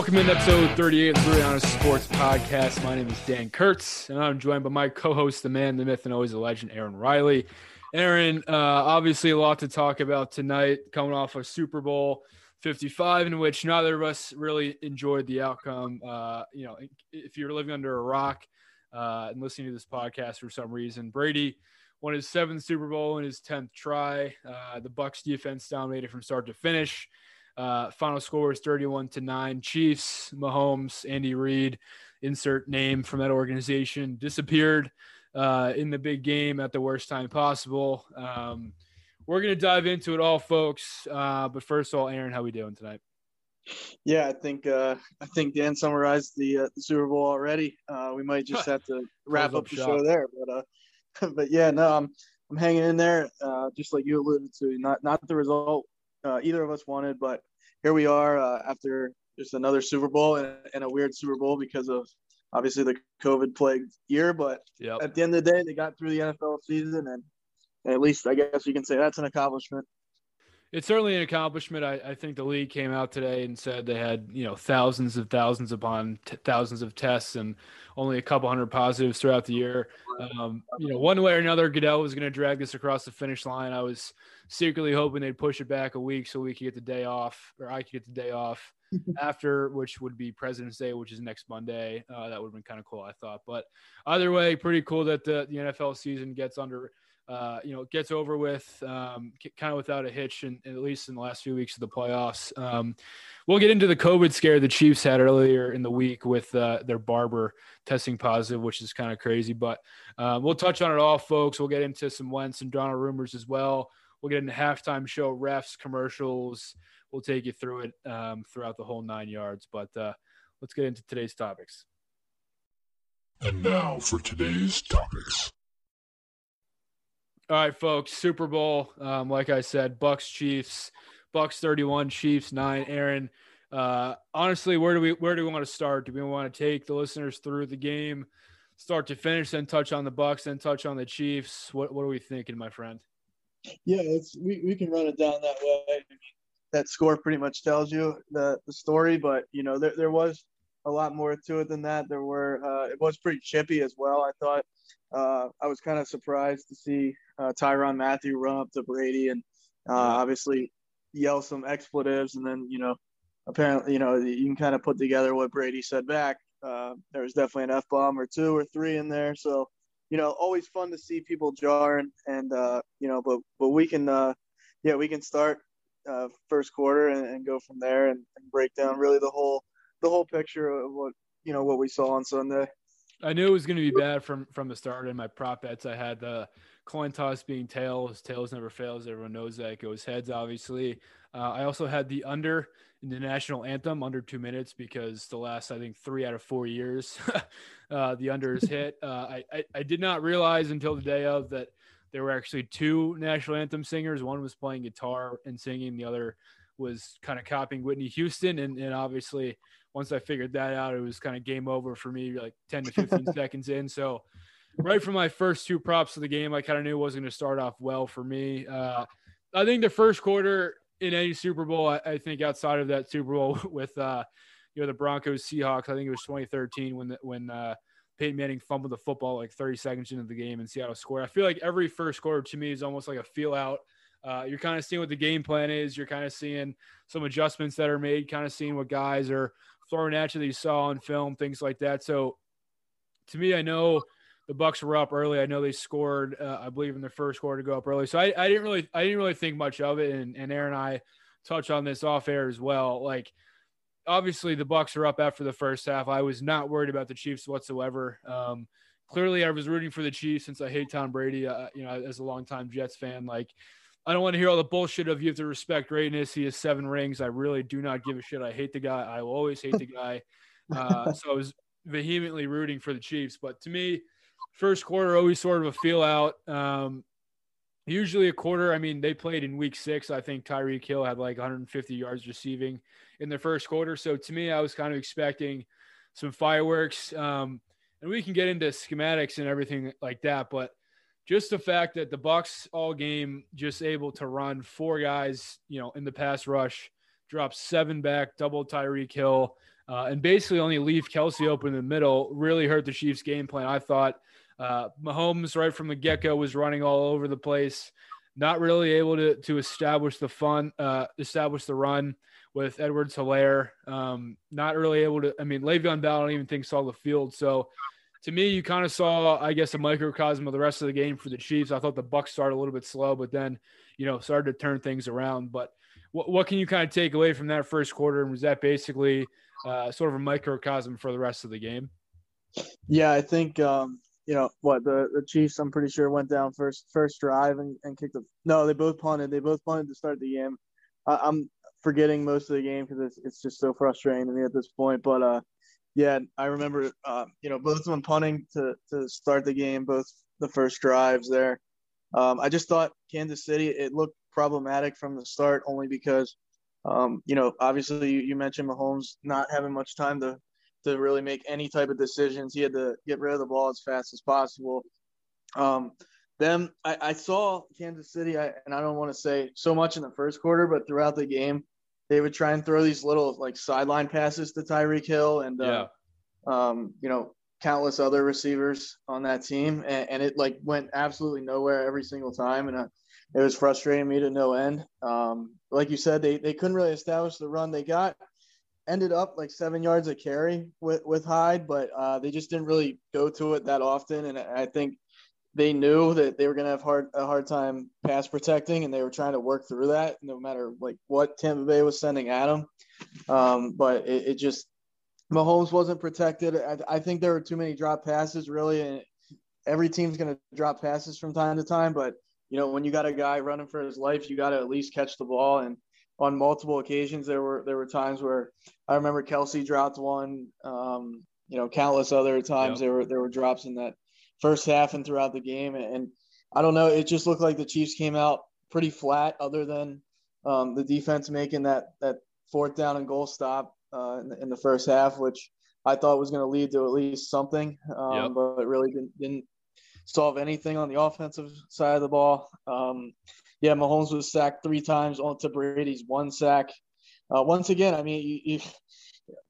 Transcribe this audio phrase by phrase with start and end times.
[0.00, 2.82] Welcome in episode 38 of the Three Honest Sports Podcast.
[2.82, 6.06] My name is Dan Kurtz, and I'm joined by my co-host, the man, the myth,
[6.06, 7.44] and always the legend, Aaron Riley.
[7.92, 12.22] Aaron, uh, obviously a lot to talk about tonight, coming off a Super Bowl
[12.62, 16.00] 55, in which neither of us really enjoyed the outcome.
[16.02, 16.78] Uh, you know,
[17.12, 18.46] if you're living under a rock
[18.94, 21.58] uh, and listening to this podcast for some reason, Brady
[22.00, 24.32] won his seventh Super Bowl in his 10th try.
[24.48, 27.06] Uh, the Bucks defense dominated from start to finish.
[27.60, 29.60] Uh, final score is 31 to 9.
[29.60, 31.78] Chiefs, Mahomes, Andy Reid,
[32.22, 34.90] insert name from that organization, disappeared
[35.34, 38.06] uh, in the big game at the worst time possible.
[38.16, 38.72] Um,
[39.26, 41.06] we're going to dive into it all, folks.
[41.10, 43.02] Uh, but first of all, Aaron, how are we doing tonight?
[44.06, 47.76] Yeah, I think uh, I think Dan summarized the, uh, the Super Bowl already.
[47.90, 49.86] Uh, we might just have to wrap up up the shop.
[49.86, 52.08] show there, but uh, but yeah, no, I'm
[52.50, 53.28] I'm hanging in there.
[53.42, 55.84] Uh, just like you alluded to, not not the result
[56.24, 57.42] uh, either of us wanted, but
[57.82, 61.58] here we are uh, after just another Super Bowl and, and a weird Super Bowl
[61.58, 62.06] because of
[62.52, 64.32] obviously the COVID plagued year.
[64.32, 64.98] But Yep.
[65.02, 67.22] at the end of the day, they got through the NFL season, and
[67.86, 69.86] at least I guess you can say that's an accomplishment.
[70.72, 71.84] It's certainly an accomplishment.
[71.84, 75.16] I, I think the league came out today and said they had, you know, thousands
[75.16, 77.56] of thousands upon t- thousands of tests and
[77.96, 79.88] only a couple hundred positives throughout the year.
[80.38, 83.10] Um, you know, one way or another, Goodell was going to drag this across the
[83.10, 83.72] finish line.
[83.72, 84.12] I was
[84.46, 87.52] secretly hoping they'd push it back a week so we could get the day off,
[87.58, 88.72] or I could get the day off
[89.20, 92.04] after, which would be President's Day, which is next Monday.
[92.14, 93.40] Uh, that would have been kind of cool, I thought.
[93.46, 93.64] But
[94.06, 96.92] either way, pretty cool that the, the NFL season gets under
[97.30, 101.08] uh, you know, gets over with um, kind of without a hitch, and at least
[101.08, 102.56] in the last few weeks of the playoffs.
[102.58, 102.96] Um,
[103.46, 106.80] we'll get into the COVID scare the Chiefs had earlier in the week with uh,
[106.84, 107.54] their barber
[107.86, 109.52] testing positive, which is kind of crazy.
[109.52, 109.78] But
[110.18, 111.60] uh, we'll touch on it all, folks.
[111.60, 113.90] We'll get into some Wentz and Donald rumors as well.
[114.20, 116.74] We'll get into halftime show, refs, commercials.
[117.12, 119.68] We'll take you through it um, throughout the whole nine yards.
[119.72, 120.14] But uh,
[120.60, 121.84] let's get into today's topics.
[123.40, 125.52] And now for today's topics.
[127.50, 128.12] All right, folks.
[128.12, 128.92] Super Bowl.
[129.00, 130.92] Um, like I said, Bucks Chiefs.
[131.32, 132.84] Bucks thirty-one, Chiefs nine.
[132.86, 133.28] Aaron,
[133.72, 136.06] uh, honestly, where do we where do we want to start?
[136.06, 138.26] Do we want to take the listeners through the game,
[138.76, 141.74] start to finish, then touch on the Bucks, then touch on the Chiefs?
[141.74, 143.00] What what are we thinking, my friend?
[143.84, 146.04] Yeah, it's we, we can run it down that way.
[146.72, 150.44] That score pretty much tells you the, the story, but you know there there was
[150.84, 152.08] a lot more to it than that.
[152.08, 154.22] There were uh, it was pretty chippy as well.
[154.22, 154.64] I thought
[155.12, 159.28] uh, I was kind of surprised to see uh, Tyrann Mathieu run up to Brady
[159.28, 159.42] and
[159.88, 160.70] uh, obviously
[161.12, 162.94] yell some expletives, and then you know
[163.46, 166.38] apparently you know you can kind of put together what Brady said back.
[166.62, 169.68] Uh, there was definitely an f bomb or two or three in there, so
[170.10, 173.86] you know always fun to see people jarring and uh, you know but but we
[173.86, 174.34] can uh,
[174.82, 175.58] yeah we can start
[176.08, 179.62] uh, first quarter and, and go from there and, and break down really the whole
[180.02, 181.12] the whole picture of what
[181.44, 182.66] you know what we saw on Sunday.
[183.22, 185.08] I knew it was going to be bad from from the start.
[185.08, 186.48] In my prop bets, I had the
[186.84, 188.22] coin toss being tails.
[188.22, 189.06] Tails never fails.
[189.06, 189.72] Everyone knows that.
[189.72, 191.00] It goes heads, obviously.
[191.34, 192.68] Uh, I also had the under
[193.02, 196.42] in the national anthem under two minutes because the last I think three out of
[196.42, 197.18] four years,
[197.90, 198.96] uh, the under is hit.
[199.02, 201.68] Uh, I, I I did not realize until the day of that
[202.12, 204.22] there were actually two national anthem singers.
[204.22, 205.96] One was playing guitar and singing.
[205.96, 206.36] The other
[206.78, 208.58] was kind of copying Whitney Houston.
[208.58, 209.58] And, and obviously,
[209.94, 212.84] once I figured that out, it was kind of game over for me, like 10
[212.84, 213.88] to 15 seconds in.
[213.88, 214.22] So,
[214.78, 217.22] right from my first two props of the game, I kind of knew it wasn't
[217.22, 218.66] going to start off well for me.
[218.66, 219.04] Uh,
[219.54, 223.10] I think the first quarter in any Super Bowl, I, I think outside of that
[223.10, 224.24] Super Bowl with uh,
[224.74, 225.88] you know the Broncos Seahawks.
[225.88, 227.74] I think it was 2013 when the, when uh,
[228.18, 231.24] Peyton Manning fumbled the football like 30 seconds into the game and Seattle scored.
[231.24, 233.80] I feel like every first quarter to me is almost like a feel out.
[234.22, 235.96] Uh, you're kind of seeing what the game plan is.
[235.96, 236.74] You're kind of seeing
[237.06, 239.54] some adjustments that are made, kind of seeing what guys are
[239.90, 242.02] throwing at you that you saw on film, things like that.
[242.02, 242.36] So
[243.28, 244.02] to me, I know
[244.48, 245.40] the Bucks were up early.
[245.40, 248.06] I know they scored, uh, I believe, in the first quarter to go up early.
[248.06, 250.14] So I, I didn't really, I didn't really think much of it.
[250.14, 251.00] And, and Aaron and I
[251.46, 253.02] touch on this off air as well.
[253.02, 253.32] Like
[254.06, 256.08] obviously the Bucks are up after the first half.
[256.08, 258.18] I was not worried about the Chiefs whatsoever.
[258.26, 258.66] Um,
[259.08, 261.46] clearly, I was rooting for the Chiefs since I hate Tom Brady.
[261.46, 263.50] Uh, you know, as a longtime Jets fan, like
[264.06, 266.32] I don't want to hear all the bullshit of you have to respect greatness.
[266.32, 267.20] He has seven rings.
[267.20, 268.40] I really do not give a shit.
[268.40, 269.02] I hate the guy.
[269.02, 270.22] I will always hate the guy.
[270.74, 271.52] Uh, so I was
[271.86, 273.38] vehemently rooting for the Chiefs.
[273.40, 274.00] But to me,
[274.52, 276.34] first quarter always sort of a feel out.
[276.48, 277.04] Um,
[277.86, 278.72] usually a quarter.
[278.72, 280.10] I mean, they played in week six.
[280.10, 282.80] I think Tyreek Hill had like 150 yards receiving
[283.20, 283.96] in the first quarter.
[283.96, 285.64] So to me, I was kind of expecting
[286.14, 287.12] some fireworks.
[287.12, 287.60] Um,
[288.00, 290.70] and we can get into schematics and everything like that, but
[291.30, 295.80] just the fact that the Bucks all game just able to run four guys, you
[295.80, 296.90] know, in the pass rush,
[297.28, 299.54] drop seven back, double Tyreek Hill,
[299.88, 303.46] uh, and basically only leave Kelce open in the middle really hurt the Chiefs' game
[303.46, 303.66] plan.
[303.66, 304.16] I thought
[304.58, 307.92] uh, Mahomes right from the get go was running all over the place,
[308.36, 312.16] not really able to to establish the fun, uh, establish the run
[312.54, 313.68] with Edwards Helaire.
[313.86, 315.32] Um, not really able to.
[315.38, 317.34] I mean, Le'Veon Bell, I don't even think saw the field.
[317.34, 317.68] So
[318.24, 320.92] to me, you kind of saw, I guess, a microcosm of the rest of the
[320.92, 321.70] game for the Chiefs.
[321.70, 323.58] I thought the Bucks started a little bit slow, but then
[323.96, 325.52] you know started to turn things around.
[325.52, 325.70] But
[326.12, 328.22] what what can you kind of take away from that first quarter?
[328.22, 329.26] And was that basically
[329.66, 331.90] uh, sort of a microcosm for the rest of the game?
[332.88, 335.58] Yeah, I think um, you know what the the Chiefs.
[335.58, 338.22] I'm pretty sure went down first first drive and, and kicked the.
[338.44, 339.30] No, they both punted.
[339.30, 340.56] They both punted to start the game.
[341.06, 341.48] I, I'm
[341.82, 344.68] forgetting most of the game because it's, it's just so frustrating to me at this
[344.68, 345.02] point.
[345.02, 345.40] But uh,
[346.00, 349.84] yeah, I remember uh, you know both of them punting to to start the game,
[349.84, 350.06] both
[350.40, 351.60] the first drives there.
[352.14, 356.36] Um, I just thought Kansas City it looked problematic from the start only because
[356.86, 360.38] um, you know obviously you, you mentioned Mahomes not having much time to
[360.84, 362.54] to really make any type of decisions.
[362.54, 364.82] He had to get rid of the ball as fast as possible.
[365.54, 365.92] Um,
[366.38, 369.98] them, I, I saw Kansas City, I, and I don't want to say so much
[369.98, 371.64] in the first quarter, but throughout the game,
[372.10, 375.86] they would try and throw these little like sideline passes to Tyreek Hill and uh,
[376.46, 381.42] um, you know countless other receivers on that team, and, and, it like went absolutely
[381.42, 382.86] nowhere every single time, and uh,
[383.34, 384.84] it was frustrating me to no end.
[385.02, 387.70] Um, like you said, they they couldn't really establish the run.
[387.70, 388.16] They got
[388.88, 392.66] ended up like seven yards of carry with with Hyde, but uh, they just didn't
[392.66, 394.96] really go to it that often, and I think
[395.54, 398.94] they knew that they were going to have hard a hard time pass protecting, and
[398.94, 402.28] they were trying to work through that, no matter like what Tampa Bay was sending
[402.28, 402.66] at them.
[403.28, 404.66] Um, but it, it, just
[405.32, 406.56] Mahomes wasn't protected.
[406.56, 409.02] I, I, think there were too many drop passes, really, and
[409.66, 411.94] every team's going to drop passes from time to time.
[411.94, 412.14] But
[412.50, 414.68] you know, when you got a guy running for his life, you got to at
[414.68, 415.60] least catch the ball.
[415.60, 415.76] And
[416.18, 418.50] on multiple occasions, there were there were times where
[418.86, 420.48] I remember Kelce dropped one.
[420.64, 422.86] Um, you know, countless other times yep.
[422.86, 423.94] there were there were drops in that
[424.40, 425.74] first half and throughout the game.
[425.74, 426.08] And
[426.54, 428.40] I don't know, it just looked like the Chiefs came out
[428.70, 430.02] pretty flat, other than
[430.44, 432.16] um, the defense making that that
[432.50, 435.50] fourth down and goal stop uh, in, the, in, the, first half, which
[435.84, 438.32] I thought was going to lead to at least something, um, yep.
[438.34, 439.44] but it really didn't, didn't,
[440.06, 442.50] solve anything on the offensive side of the ball.
[442.66, 443.12] Um,
[443.60, 446.70] yeah, Mahomes was sacked three times on to Brady's one sack.
[447.30, 448.60] Uh, once again, I mean, you, you,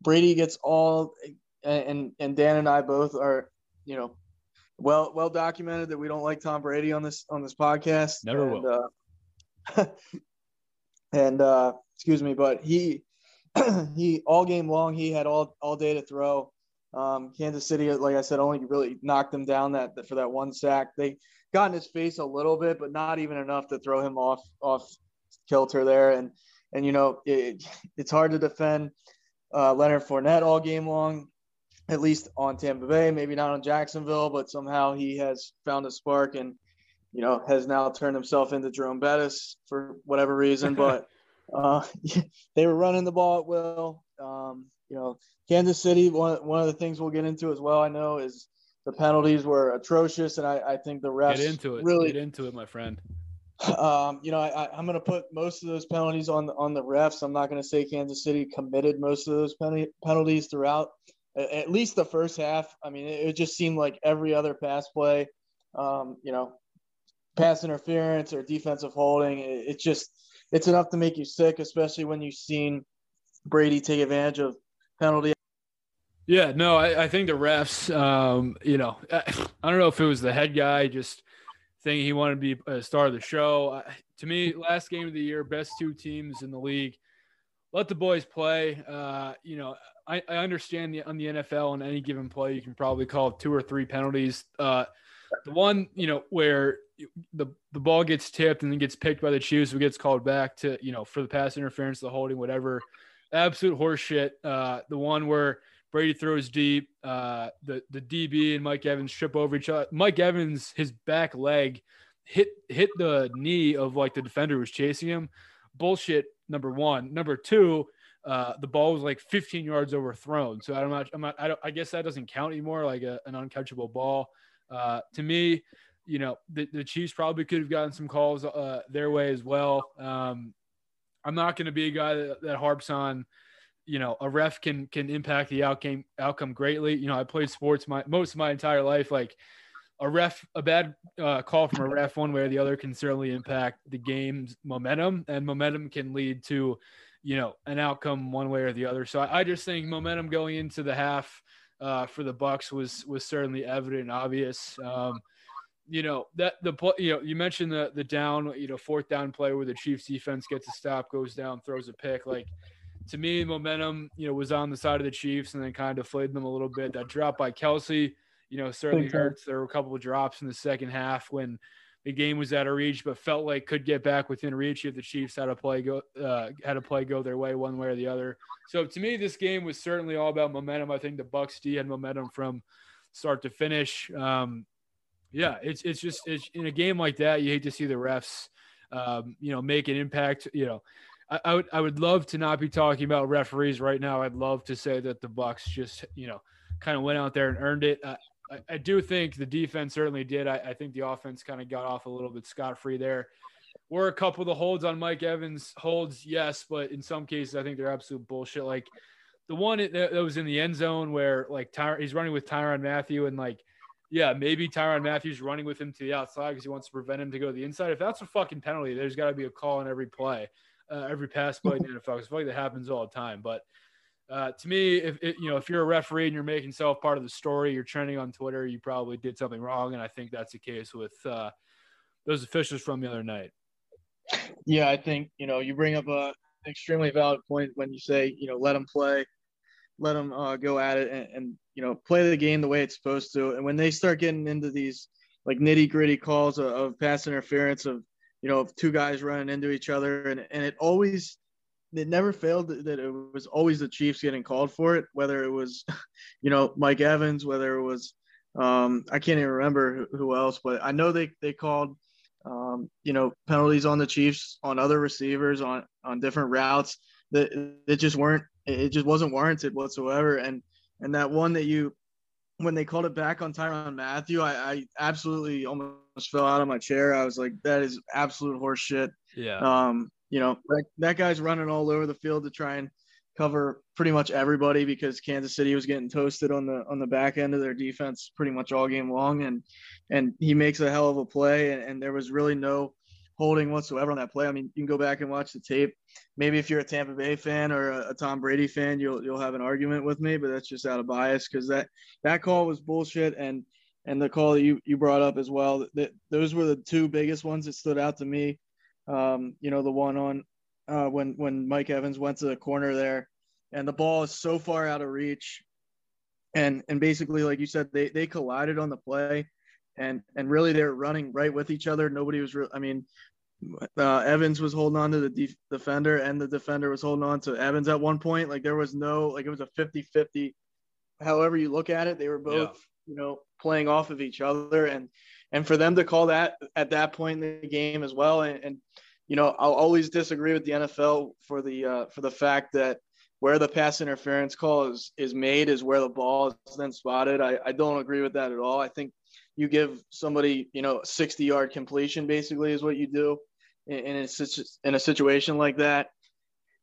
[0.02, 1.14] Brady gets all,
[1.62, 3.50] and and Dan and I both are,
[3.86, 4.16] you know,
[4.80, 8.24] well well documented that we don't like Tom Brady on this on this podcast.
[8.24, 8.88] Never and, will.
[9.76, 9.84] Uh,
[11.12, 13.02] and uh, excuse me, but he
[13.96, 16.52] he all game long he had all all day to throw.
[16.92, 20.52] Um, Kansas City, like I said, only really knocked him down that for that one
[20.52, 20.88] sack.
[20.96, 21.18] They
[21.52, 24.40] got in his face a little bit, but not even enough to throw him off
[24.60, 24.88] off
[25.48, 26.12] kilter there.
[26.12, 26.32] And
[26.72, 27.62] and you know it,
[27.96, 28.90] it's hard to defend
[29.54, 31.28] uh, Leonard Fournette all game long
[31.90, 35.90] at least on Tampa Bay, maybe not on Jacksonville, but somehow he has found a
[35.90, 36.54] spark and,
[37.12, 40.74] you know, has now turned himself into Jerome Bettis for whatever reason.
[40.76, 41.06] But
[41.52, 41.84] uh,
[42.54, 44.04] they were running the ball at will.
[44.22, 45.18] Um, you know,
[45.48, 48.46] Kansas City, one, one of the things we'll get into as well, I know, is
[48.86, 50.38] the penalties were atrocious.
[50.38, 51.84] And I, I think the refs get into it.
[51.84, 53.00] really get into it, my friend.
[53.76, 56.82] Um, you know, I am going to put most of those penalties on on the
[56.82, 57.22] refs.
[57.22, 60.88] I'm not going to say Kansas City committed most of those penalty, penalties throughout
[61.36, 62.74] at least the first half.
[62.82, 65.28] I mean, it, just seemed like every other pass play,
[65.74, 66.52] um, you know,
[67.36, 69.38] pass interference or defensive holding.
[69.38, 70.10] It, it's just
[70.52, 72.84] it's enough to make you sick, especially when you've seen
[73.46, 74.56] Brady take advantage of
[74.98, 75.32] penalty.
[76.26, 79.22] Yeah, no, I, I think the refs, um, you know, I,
[79.64, 81.24] I, don't know if it was the head guy just
[81.82, 83.82] thinking he wanted to be a star of the show.
[84.18, 86.96] to me, last game of the year, best two teams in the league.
[87.72, 88.82] Let the boys play.
[88.86, 89.74] Uh, you know,
[90.10, 93.30] I, I understand the, on the NFL on any given play, you can probably call
[93.30, 94.44] two or three penalties.
[94.58, 94.84] Uh,
[95.44, 96.78] the one, you know, where
[97.32, 100.24] the the ball gets tipped and then gets picked by the Chiefs, who gets called
[100.24, 102.80] back to, you know, for the pass interference, the holding, whatever.
[103.32, 104.30] Absolute horseshit.
[104.42, 105.60] Uh, the one where
[105.92, 106.88] Brady throws deep.
[107.04, 109.86] Uh, the the DB and Mike Evans trip over each other.
[109.92, 111.80] Mike Evans, his back leg
[112.24, 115.28] hit hit the knee of like the defender was chasing him.
[115.76, 116.26] Bullshit.
[116.48, 117.14] Number one.
[117.14, 117.86] Number two.
[118.24, 120.60] Uh, the ball was like 15 yards overthrown.
[120.60, 121.08] So I'm not.
[121.12, 121.34] I'm not.
[121.38, 122.84] I, don't, I guess that doesn't count anymore.
[122.84, 124.28] Like a, an uncatchable ball.
[124.70, 125.62] Uh, to me,
[126.06, 129.42] you know, the, the Chiefs probably could have gotten some calls uh, their way as
[129.42, 129.90] well.
[129.98, 130.54] Um,
[131.24, 133.24] I'm not going to be a guy that, that harps on
[133.86, 137.50] you know a ref can can impact the outcome outcome greatly you know i played
[137.50, 139.34] sports my most of my entire life like
[140.00, 142.94] a ref a bad uh, call from a ref one way or the other can
[142.94, 146.78] certainly impact the game's momentum and momentum can lead to
[147.22, 150.28] you know an outcome one way or the other so i, I just think momentum
[150.28, 151.42] going into the half
[151.80, 155.18] uh, for the bucks was was certainly evident and obvious um,
[155.88, 159.32] you know that the you know you mentioned the the down you know fourth down
[159.32, 162.46] play where the chiefs defense gets a stop goes down throws a pick like
[163.10, 165.98] to me, momentum, you know, was on the side of the Chiefs and then kind
[165.98, 166.92] of deflated them a little bit.
[166.92, 168.12] That drop by Kelce,
[168.48, 169.44] you know, certainly hurts.
[169.44, 171.58] There were a couple of drops in the second half when
[172.04, 174.94] the game was out of reach, but felt like could get back within reach if
[174.94, 177.88] the Chiefs had a play go uh, had a play go their way one way
[177.88, 178.38] or the other.
[178.68, 180.90] So to me, this game was certainly all about momentum.
[180.90, 182.62] I think the Bucks D had momentum from
[183.12, 184.10] start to finish.
[184.16, 184.64] Um,
[185.32, 187.94] yeah, it's it's just it's, in a game like that, you hate to see the
[187.94, 188.48] refs,
[188.92, 190.48] um, you know, make an impact.
[190.54, 190.82] You know,
[191.30, 194.22] I, I, would I would love to not be talking about referees right now.
[194.22, 196.40] I'd love to say that the Bucks just you know
[196.80, 198.00] kind of went out there and earned it.
[198.68, 200.46] I do think the defense certainly did.
[200.46, 203.28] I, I think the offense kind of got off a little bit scot free there.
[203.88, 207.54] Were a couple of the holds on Mike Evans holds, yes, but in some cases
[207.54, 208.64] I think they're absolute bullshit.
[208.64, 208.88] Like
[209.48, 212.82] the one that was in the end zone where like Ty- he's running with Tyrann
[212.82, 213.60] Mathieu and like
[214.10, 217.22] yeah, maybe Tyrann Mathieu's running with him to the outside because he wants to prevent
[217.22, 217.92] him to go to the inside.
[217.92, 220.48] If that's a fucking penalty, there's got to be a call on every play
[220.90, 222.18] uh, every pass play in the NFL.
[222.18, 223.40] I feel like that happens all the time.
[223.42, 223.62] But
[224.30, 227.00] uh, to me, if it, you know if you're a referee and you're making yourself
[227.00, 230.08] part of the story, you're trending on Twitter, you probably did something wrong, and I
[230.08, 231.50] think that's the case with uh,
[232.26, 233.50] those officials from the other night.
[234.66, 236.32] Yeah, I think you know you bring up a
[236.66, 239.24] extremely valid point when you say you know let them play,
[239.98, 242.82] let them uh, go at it, and, and you know play the game the way
[242.82, 243.52] it's supposed to.
[243.52, 245.08] And when they start getting into these
[245.46, 248.02] like nitty gritty calls of, of pass interference of
[248.42, 251.36] you know, of two guys running into each other, and and it always
[251.92, 255.50] it never failed that it was always the Chiefs getting called for it, whether it
[255.50, 255.84] was,
[256.42, 258.14] you know, Mike Evans, whether it was,
[258.58, 261.96] um, I can't even remember who else, but I know they they called,
[262.44, 266.98] um, you know, penalties on the Chiefs on other receivers on on different routes
[267.32, 267.52] that
[267.86, 270.62] it just weren't it just wasn't warranted whatsoever, and
[271.00, 271.94] and that one that you
[272.58, 276.68] when they called it back on Tyrann Mathieu, I, I, absolutely almost fell out of
[276.68, 277.14] my chair.
[277.14, 279.08] I was like, that is absolute horseshit.
[279.34, 279.58] Yeah.
[279.60, 282.90] Um, you know, that, that guy's running all over the field to try and
[283.36, 287.38] cover pretty much everybody because Kansas City was getting toasted on the on the back
[287.38, 289.62] end of their defense pretty much all game long, and
[290.10, 292.94] and he makes a hell of a play, and, and there was really no
[293.40, 294.46] holding whatsoever on that play.
[294.46, 295.94] I mean, you can go back and watch the tape.
[296.36, 299.40] Maybe if you're a Tampa Bay fan or a, a Tom Brady fan, you'll you'll
[299.40, 301.88] have an argument with me, but that's just out of bias because that
[302.22, 303.64] that call was bullshit and
[304.04, 305.86] and the call that you you brought up as well.
[305.94, 308.58] That those were the two biggest ones that stood out to me.
[309.10, 310.44] Um, you know, the one on
[310.88, 313.28] uh, when when Mike Evans went to the corner there,
[313.72, 315.62] and the ball is so far out of reach,
[316.54, 319.46] and and basically like you said, they they collided on the play
[319.96, 322.10] and and really they're running right with each other.
[322.10, 322.68] Nobody was real.
[322.72, 323.04] I mean,
[323.96, 327.40] uh, Evans was holding on to the def- defender and the defender was holding on
[327.40, 328.48] to Evans at one point.
[328.48, 330.54] Like there was no, like it was a 50 50.
[331.20, 333.12] However, you look at it, they were both, yeah.
[333.12, 334.86] you know, playing off of each other.
[334.86, 335.08] And,
[335.52, 338.42] and for them to call that at that point in the game as well.
[338.42, 338.76] And, and
[339.28, 342.98] you know, I'll always disagree with the NFL for the, uh, for the fact that
[343.40, 347.40] where the pass interference call is, is made is where the ball is then spotted.
[347.40, 348.80] I, I don't agree with that at all.
[348.80, 349.12] I think
[349.56, 353.38] you give somebody, you know, 60 yard completion basically is what you do
[353.86, 354.28] in, in a,
[354.84, 356.10] in a situation like that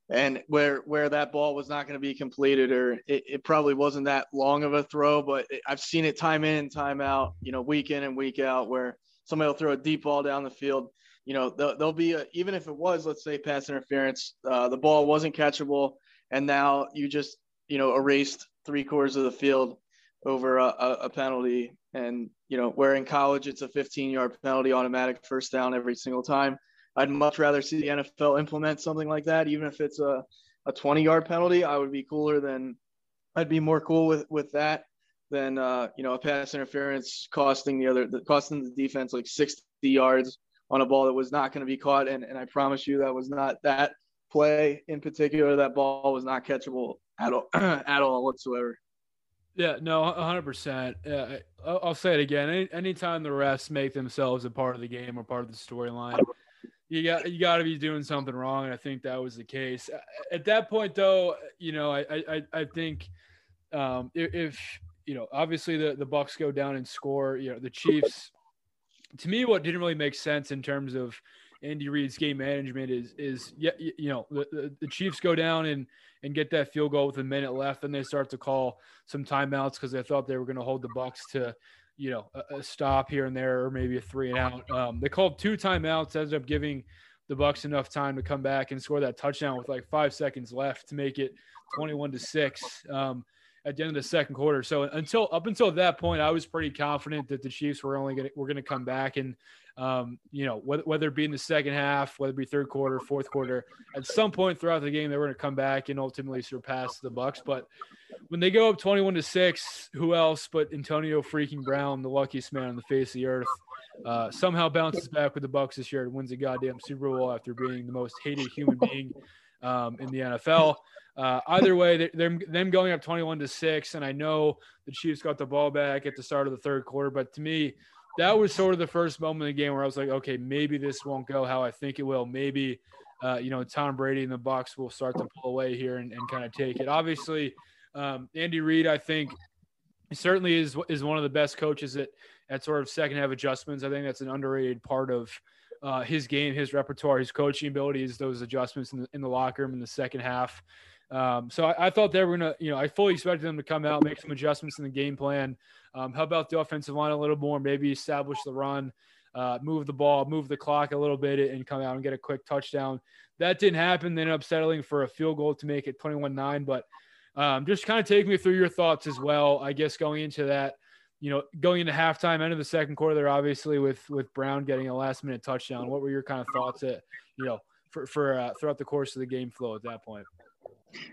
[0.09, 3.73] and where where that ball was not going to be completed or it, it, probably
[3.73, 7.33] wasn't that long of a throw but it, i've seen it time in time out
[7.41, 10.43] you know week in and week out where somebody will throw a deep ball down
[10.43, 10.89] the field
[11.25, 14.77] you know there'll be a, even if it was let's say pass interference uh, the
[14.77, 15.95] ball wasn't catchable
[16.31, 17.37] and now you just
[17.67, 19.77] you know, erased three quarters of the field
[20.25, 21.71] over a, a, penalty.
[21.93, 25.95] And, you know, where in college it's a 15 yard penalty, automatic first down every
[25.95, 26.57] single time.
[26.97, 30.23] I'd much rather see the NFL implement something like that, even if it's a,
[30.65, 31.63] a 20 yard penalty.
[31.63, 32.75] I would be cooler than,
[33.35, 34.85] I'd be more cool with, with that
[35.29, 39.63] than, uh, you know, a pass interference costing the other, costing the defense like 60
[39.83, 40.39] yards
[40.71, 42.07] on a ball that was not going to be caught.
[42.07, 43.93] And, and I promise you that was not that
[44.31, 45.55] play in particular.
[45.57, 48.77] That ball was not catchable at all, at all whatsoever.
[49.55, 50.95] Yeah, no, 100%.
[51.05, 52.49] Yeah, I'll say it again.
[52.49, 55.57] Any, anytime the refs make themselves a part of the game or part of the
[55.57, 56.19] storyline,
[56.89, 59.43] you got you got to be doing something wrong, and I think that was the
[59.43, 59.89] case.
[60.31, 63.09] At that point, though, you know, I I, I think
[63.73, 64.57] um, if,
[65.05, 68.31] you know, obviously the the Bucks go down and score, you know, the Chiefs.
[69.19, 71.19] To me, what didn't really make sense in terms of
[71.63, 75.87] Andy Reid's game management is is you know the, the, the, Chiefs go down and
[76.23, 79.25] and get that field goal with a minute left, and they start to call some
[79.25, 81.55] timeouts because they thought they were going to hold the Bucks to
[81.97, 84.69] you know a, a, stop here and there or maybe a three and out.
[84.71, 86.83] Um, they called two timeouts, ended up giving
[87.27, 90.53] the Bucks enough time to come back and score that touchdown with like five seconds
[90.53, 91.33] left to make it
[91.75, 92.61] twenty one to six.
[92.89, 93.25] Um,
[93.67, 94.63] at the end of the second quarter.
[94.63, 98.15] So until up until that point, I was pretty confident that the Chiefs were only
[98.15, 99.35] to were going to come back and
[99.77, 102.69] um, you know whether, whether it be in the second half, whether it be third
[102.69, 105.89] quarter, fourth quarter, at some point throughout the game they were going to come back
[105.89, 107.41] and ultimately surpass the Bucks.
[107.45, 107.67] But
[108.29, 112.53] when they go up twenty-one to six, who else but Antonio freaking Brown, the luckiest
[112.53, 113.47] man on the face of the earth,
[114.05, 117.31] uh, somehow bounces back with the Bucks this year and wins a goddamn Super Bowl
[117.31, 119.11] after being the most hated human being
[119.61, 120.75] um, in the NFL.
[121.15, 125.21] Uh, either way, they're, them going up 21 to six, and I know the Chiefs
[125.21, 127.73] got the ball back at the start of the third quarter, but to me,
[128.19, 130.37] that was sort of the first moment in the game where I was like, okay,
[130.37, 132.25] maybe this won't go how I think it will.
[132.25, 132.79] Maybe,
[133.23, 136.11] uh, you know, Tom Brady and the Bucks will start to pull away here and,
[136.11, 136.87] and kind of take it.
[136.87, 137.53] Obviously,
[137.97, 139.31] um, Andy Reid, I think,
[140.13, 142.09] certainly is is one of the best coaches at
[142.49, 143.83] at sort of second half adjustments.
[143.83, 145.29] I think that's an underrated part of
[145.83, 149.63] uh, his game, his repertoire, his coaching abilities, those adjustments in the, in the locker
[149.63, 150.63] room in the second half.
[151.11, 153.63] Um, so I, I, thought they were to, you know, I fully expected them to
[153.63, 155.55] come out, make some adjustments in the game plan,
[155.95, 158.91] um, help out the offensive line a little more, maybe establish the run,
[159.33, 162.11] uh, move the ball, move the clock a little bit, and come out and get
[162.11, 162.99] a quick touchdown.
[163.39, 164.15] That didn't happen.
[164.15, 166.63] They ended up settling for a field goal to make it 21 9.
[166.65, 166.83] But
[167.37, 170.45] um, just kind of take me through your thoughts as well, I guess, going into
[170.45, 170.73] that
[171.19, 174.65] you know, going into halftime, end of the second quarter, there obviously with with Brown
[174.65, 175.89] getting a last minute touchdown.
[175.89, 177.01] What were your kind of thoughts at
[177.37, 180.25] you know for for uh, throughout the course of the game flow at that point?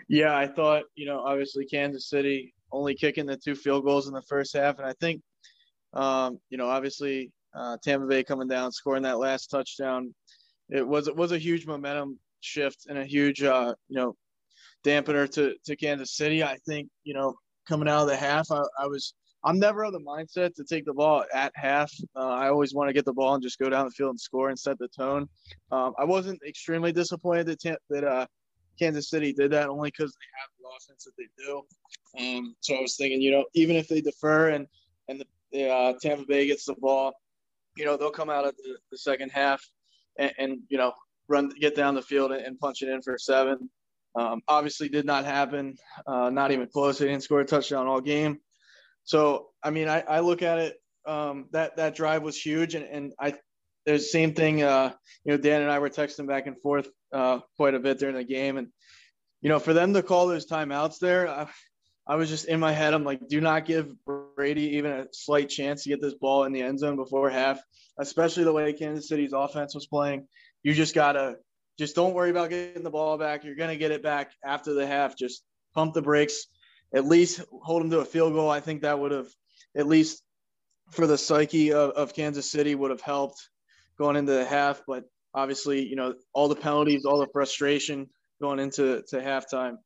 [0.08, 4.14] Yeah, I thought you know obviously Kansas City only kicking the two field goals in
[4.14, 5.22] the first half, and I think
[5.94, 10.14] um, you know obviously uh, Tampa Bay coming down scoring that last touchdown,
[10.68, 14.16] it was it was a huge momentum shift and a huge uh, you know
[14.84, 16.42] dampener to to Kansas City.
[16.42, 17.34] I think you know
[17.68, 20.86] coming out of the half, I, I was I'm never of the mindset to take
[20.86, 21.92] the ball at half.
[22.16, 24.20] Uh, I always want to get the ball and just go down the field and
[24.20, 25.28] score and set the tone.
[25.70, 28.26] Um, I wasn't extremely disappointed that, that uh,
[28.78, 31.62] Kansas City did that only because they have the offense that they do.
[32.18, 34.66] Um, so I was thinking, you know, even if they defer and
[35.08, 37.12] and the, the uh, Tampa Bay gets the ball,
[37.76, 39.62] you know, they'll come out of the, the second half
[40.18, 40.92] and, and, you know
[41.28, 43.70] run get down the field and, and punch it in for seven.
[44.16, 45.76] Um, obviously, did not happen.
[46.06, 46.98] Uh, not even close.
[46.98, 48.38] They didn't score a touchdown all game.
[49.04, 52.84] So I mean, I, I look at it um, that that drive was huge, and,
[52.84, 53.34] and I
[53.86, 54.62] there's the same thing.
[54.62, 54.92] Uh,
[55.24, 58.16] you know, Dan and I were texting back and forth uh, quite a bit during
[58.16, 58.68] the game, and
[59.42, 61.48] you know, for them to call those timeouts there, I,
[62.06, 62.94] I was just in my head.
[62.94, 63.92] I'm like, do not give
[64.36, 67.60] Brady even a slight chance to get this ball in the end zone before half,
[67.98, 70.26] especially the way Kansas City's offense was playing.
[70.62, 71.36] You just gotta
[71.78, 73.44] just don't worry about getting the ball back.
[73.44, 75.16] You're gonna get it back after the half.
[75.16, 76.46] Just pump the brakes
[76.94, 78.48] at least hold them to a field goal.
[78.48, 79.28] I think that would have,
[79.76, 80.22] at least
[80.92, 83.48] for the psyche of, of Kansas City, would have helped
[83.98, 84.82] going into the half.
[84.86, 88.08] But obviously, you know, all the penalties, all the frustration
[88.40, 89.76] going into to halftime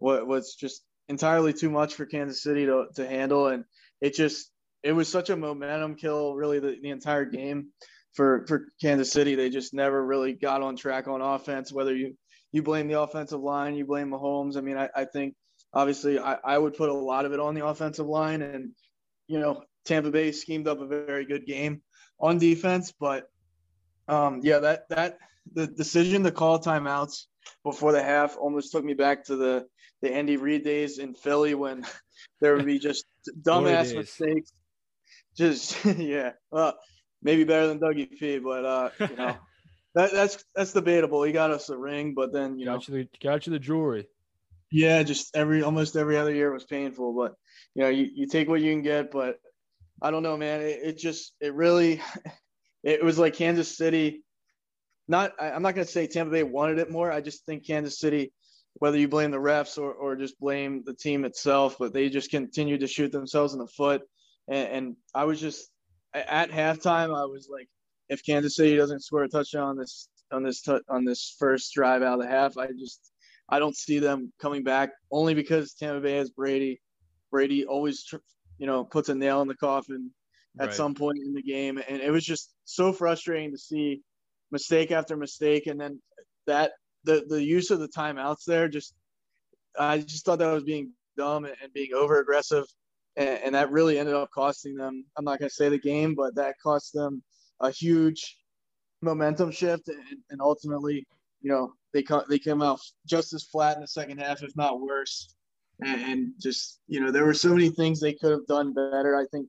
[0.00, 3.46] was just entirely too much for Kansas City to, to handle.
[3.46, 3.64] And
[4.00, 4.50] it just,
[4.82, 7.68] it was such a momentum kill, really, the, the entire game
[8.14, 9.34] for, for Kansas City.
[9.34, 12.16] They just never really got on track on offense, whether you,
[12.52, 14.56] you blame the offensive line, you blame Mahomes.
[14.56, 15.34] I mean, I, I think
[15.72, 18.72] obviously I, I would put a lot of it on the offensive line and
[19.28, 21.82] you know Tampa Bay schemed up a very good game
[22.18, 23.28] on defense but
[24.08, 25.18] um, yeah that that
[25.52, 27.26] the decision to call timeouts
[27.64, 29.66] before the half almost took me back to the
[30.02, 31.84] the Andy Reid days in Philly when
[32.40, 33.04] there would be just
[33.42, 34.52] dumbass mistakes
[35.36, 36.32] just yeah
[37.22, 39.36] maybe better than Dougie P but uh you know
[39.94, 43.04] that, that's that's debatable he got us a ring but then you got know you
[43.04, 44.06] the, got you the jewelry
[44.72, 47.34] Yeah, just every almost every other year was painful, but
[47.74, 49.10] you know, you, you take what you can get.
[49.10, 49.40] But
[50.00, 50.60] I don't know, man.
[50.60, 52.00] It, it just it really
[52.84, 54.22] it was like Kansas City.
[55.08, 57.10] Not I, I'm not gonna say Tampa Bay wanted it more.
[57.10, 58.32] I just think Kansas City,
[58.74, 62.30] whether you blame the refs or, or just blame the team itself, but they just
[62.30, 64.02] continued to shoot themselves in the foot.
[64.48, 65.68] And, and I was just
[66.14, 67.68] at halftime, I was like,
[68.08, 72.02] if Kansas City doesn't score a touchdown on this on this on this first drive
[72.02, 73.12] out of the half, I just
[73.48, 76.80] I don't see them coming back only because Tampa Bay has Brady.
[77.30, 78.04] Brady always,
[78.58, 80.10] you know, puts a nail in the coffin
[80.58, 80.74] at right.
[80.74, 84.02] some point in the game, and it was just so frustrating to see
[84.50, 86.00] mistake after mistake, and then
[86.46, 86.72] that
[87.04, 88.94] the the use of the timeouts there just
[89.78, 92.64] I just thought that was being dumb and being over aggressive,
[93.16, 95.04] and, and that really ended up costing them.
[95.16, 97.22] I'm not gonna say the game, but that cost them
[97.60, 98.38] a huge
[99.02, 101.06] momentum shift, and, and ultimately,
[101.40, 104.56] you know, they come they came out just as flat in the second half, if
[104.56, 105.34] not worse.
[105.82, 109.16] And, and just you know, there were so many things they could have done better.
[109.16, 109.48] I think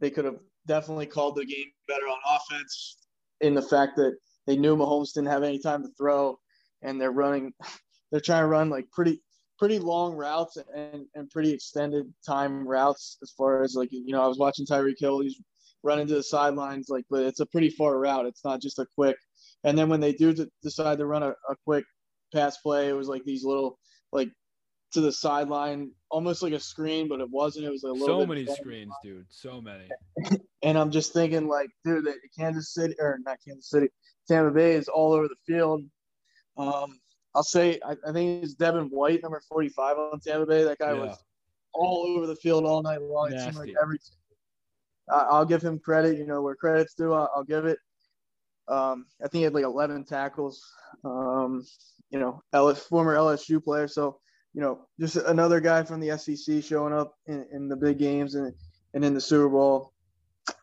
[0.00, 2.96] they could have definitely called the game better on offense.
[3.40, 4.16] In the fact that
[4.46, 6.38] they knew Mahomes didn't have any time to throw,
[6.82, 7.52] and they're running,
[8.10, 9.22] they're trying to run like pretty
[9.58, 14.22] pretty long routes and, and pretty extended time routes as far as like you know
[14.22, 15.40] I was watching Tyreek Hill he's
[15.82, 18.86] running to the sidelines like but it's a pretty far route it's not just a
[18.94, 19.16] quick
[19.64, 21.84] and then when they do decide to run a, a quick
[22.32, 23.78] pass play, it was like these little
[24.12, 24.30] like
[24.92, 27.66] to the sideline, almost like a screen, but it wasn't.
[27.66, 28.20] It was a little.
[28.20, 29.26] So many screens, dude.
[29.28, 29.88] So many.
[30.62, 33.88] and I'm just thinking, like, dude, that Kansas City or not Kansas City,
[34.28, 35.82] Tampa Bay is all over the field.
[36.56, 36.98] Um,
[37.38, 40.64] I'll say, I, I think it's Devin White, number 45 on Tampa Bay.
[40.64, 41.02] That guy yeah.
[41.02, 41.24] was
[41.72, 43.30] all over the field all night long.
[43.30, 43.36] Nasty.
[43.36, 44.00] It seemed like every.
[45.08, 46.18] I'll give him credit.
[46.18, 47.12] You know where credit's due.
[47.12, 47.78] I'll, I'll give it.
[48.66, 50.68] Um, I think he had like 11 tackles.
[51.04, 51.64] Um,
[52.10, 53.86] you know, LS, former LSU player.
[53.86, 54.18] So,
[54.52, 58.34] you know, just another guy from the SEC showing up in, in the big games
[58.34, 58.52] and,
[58.94, 59.92] and in the Super Bowl.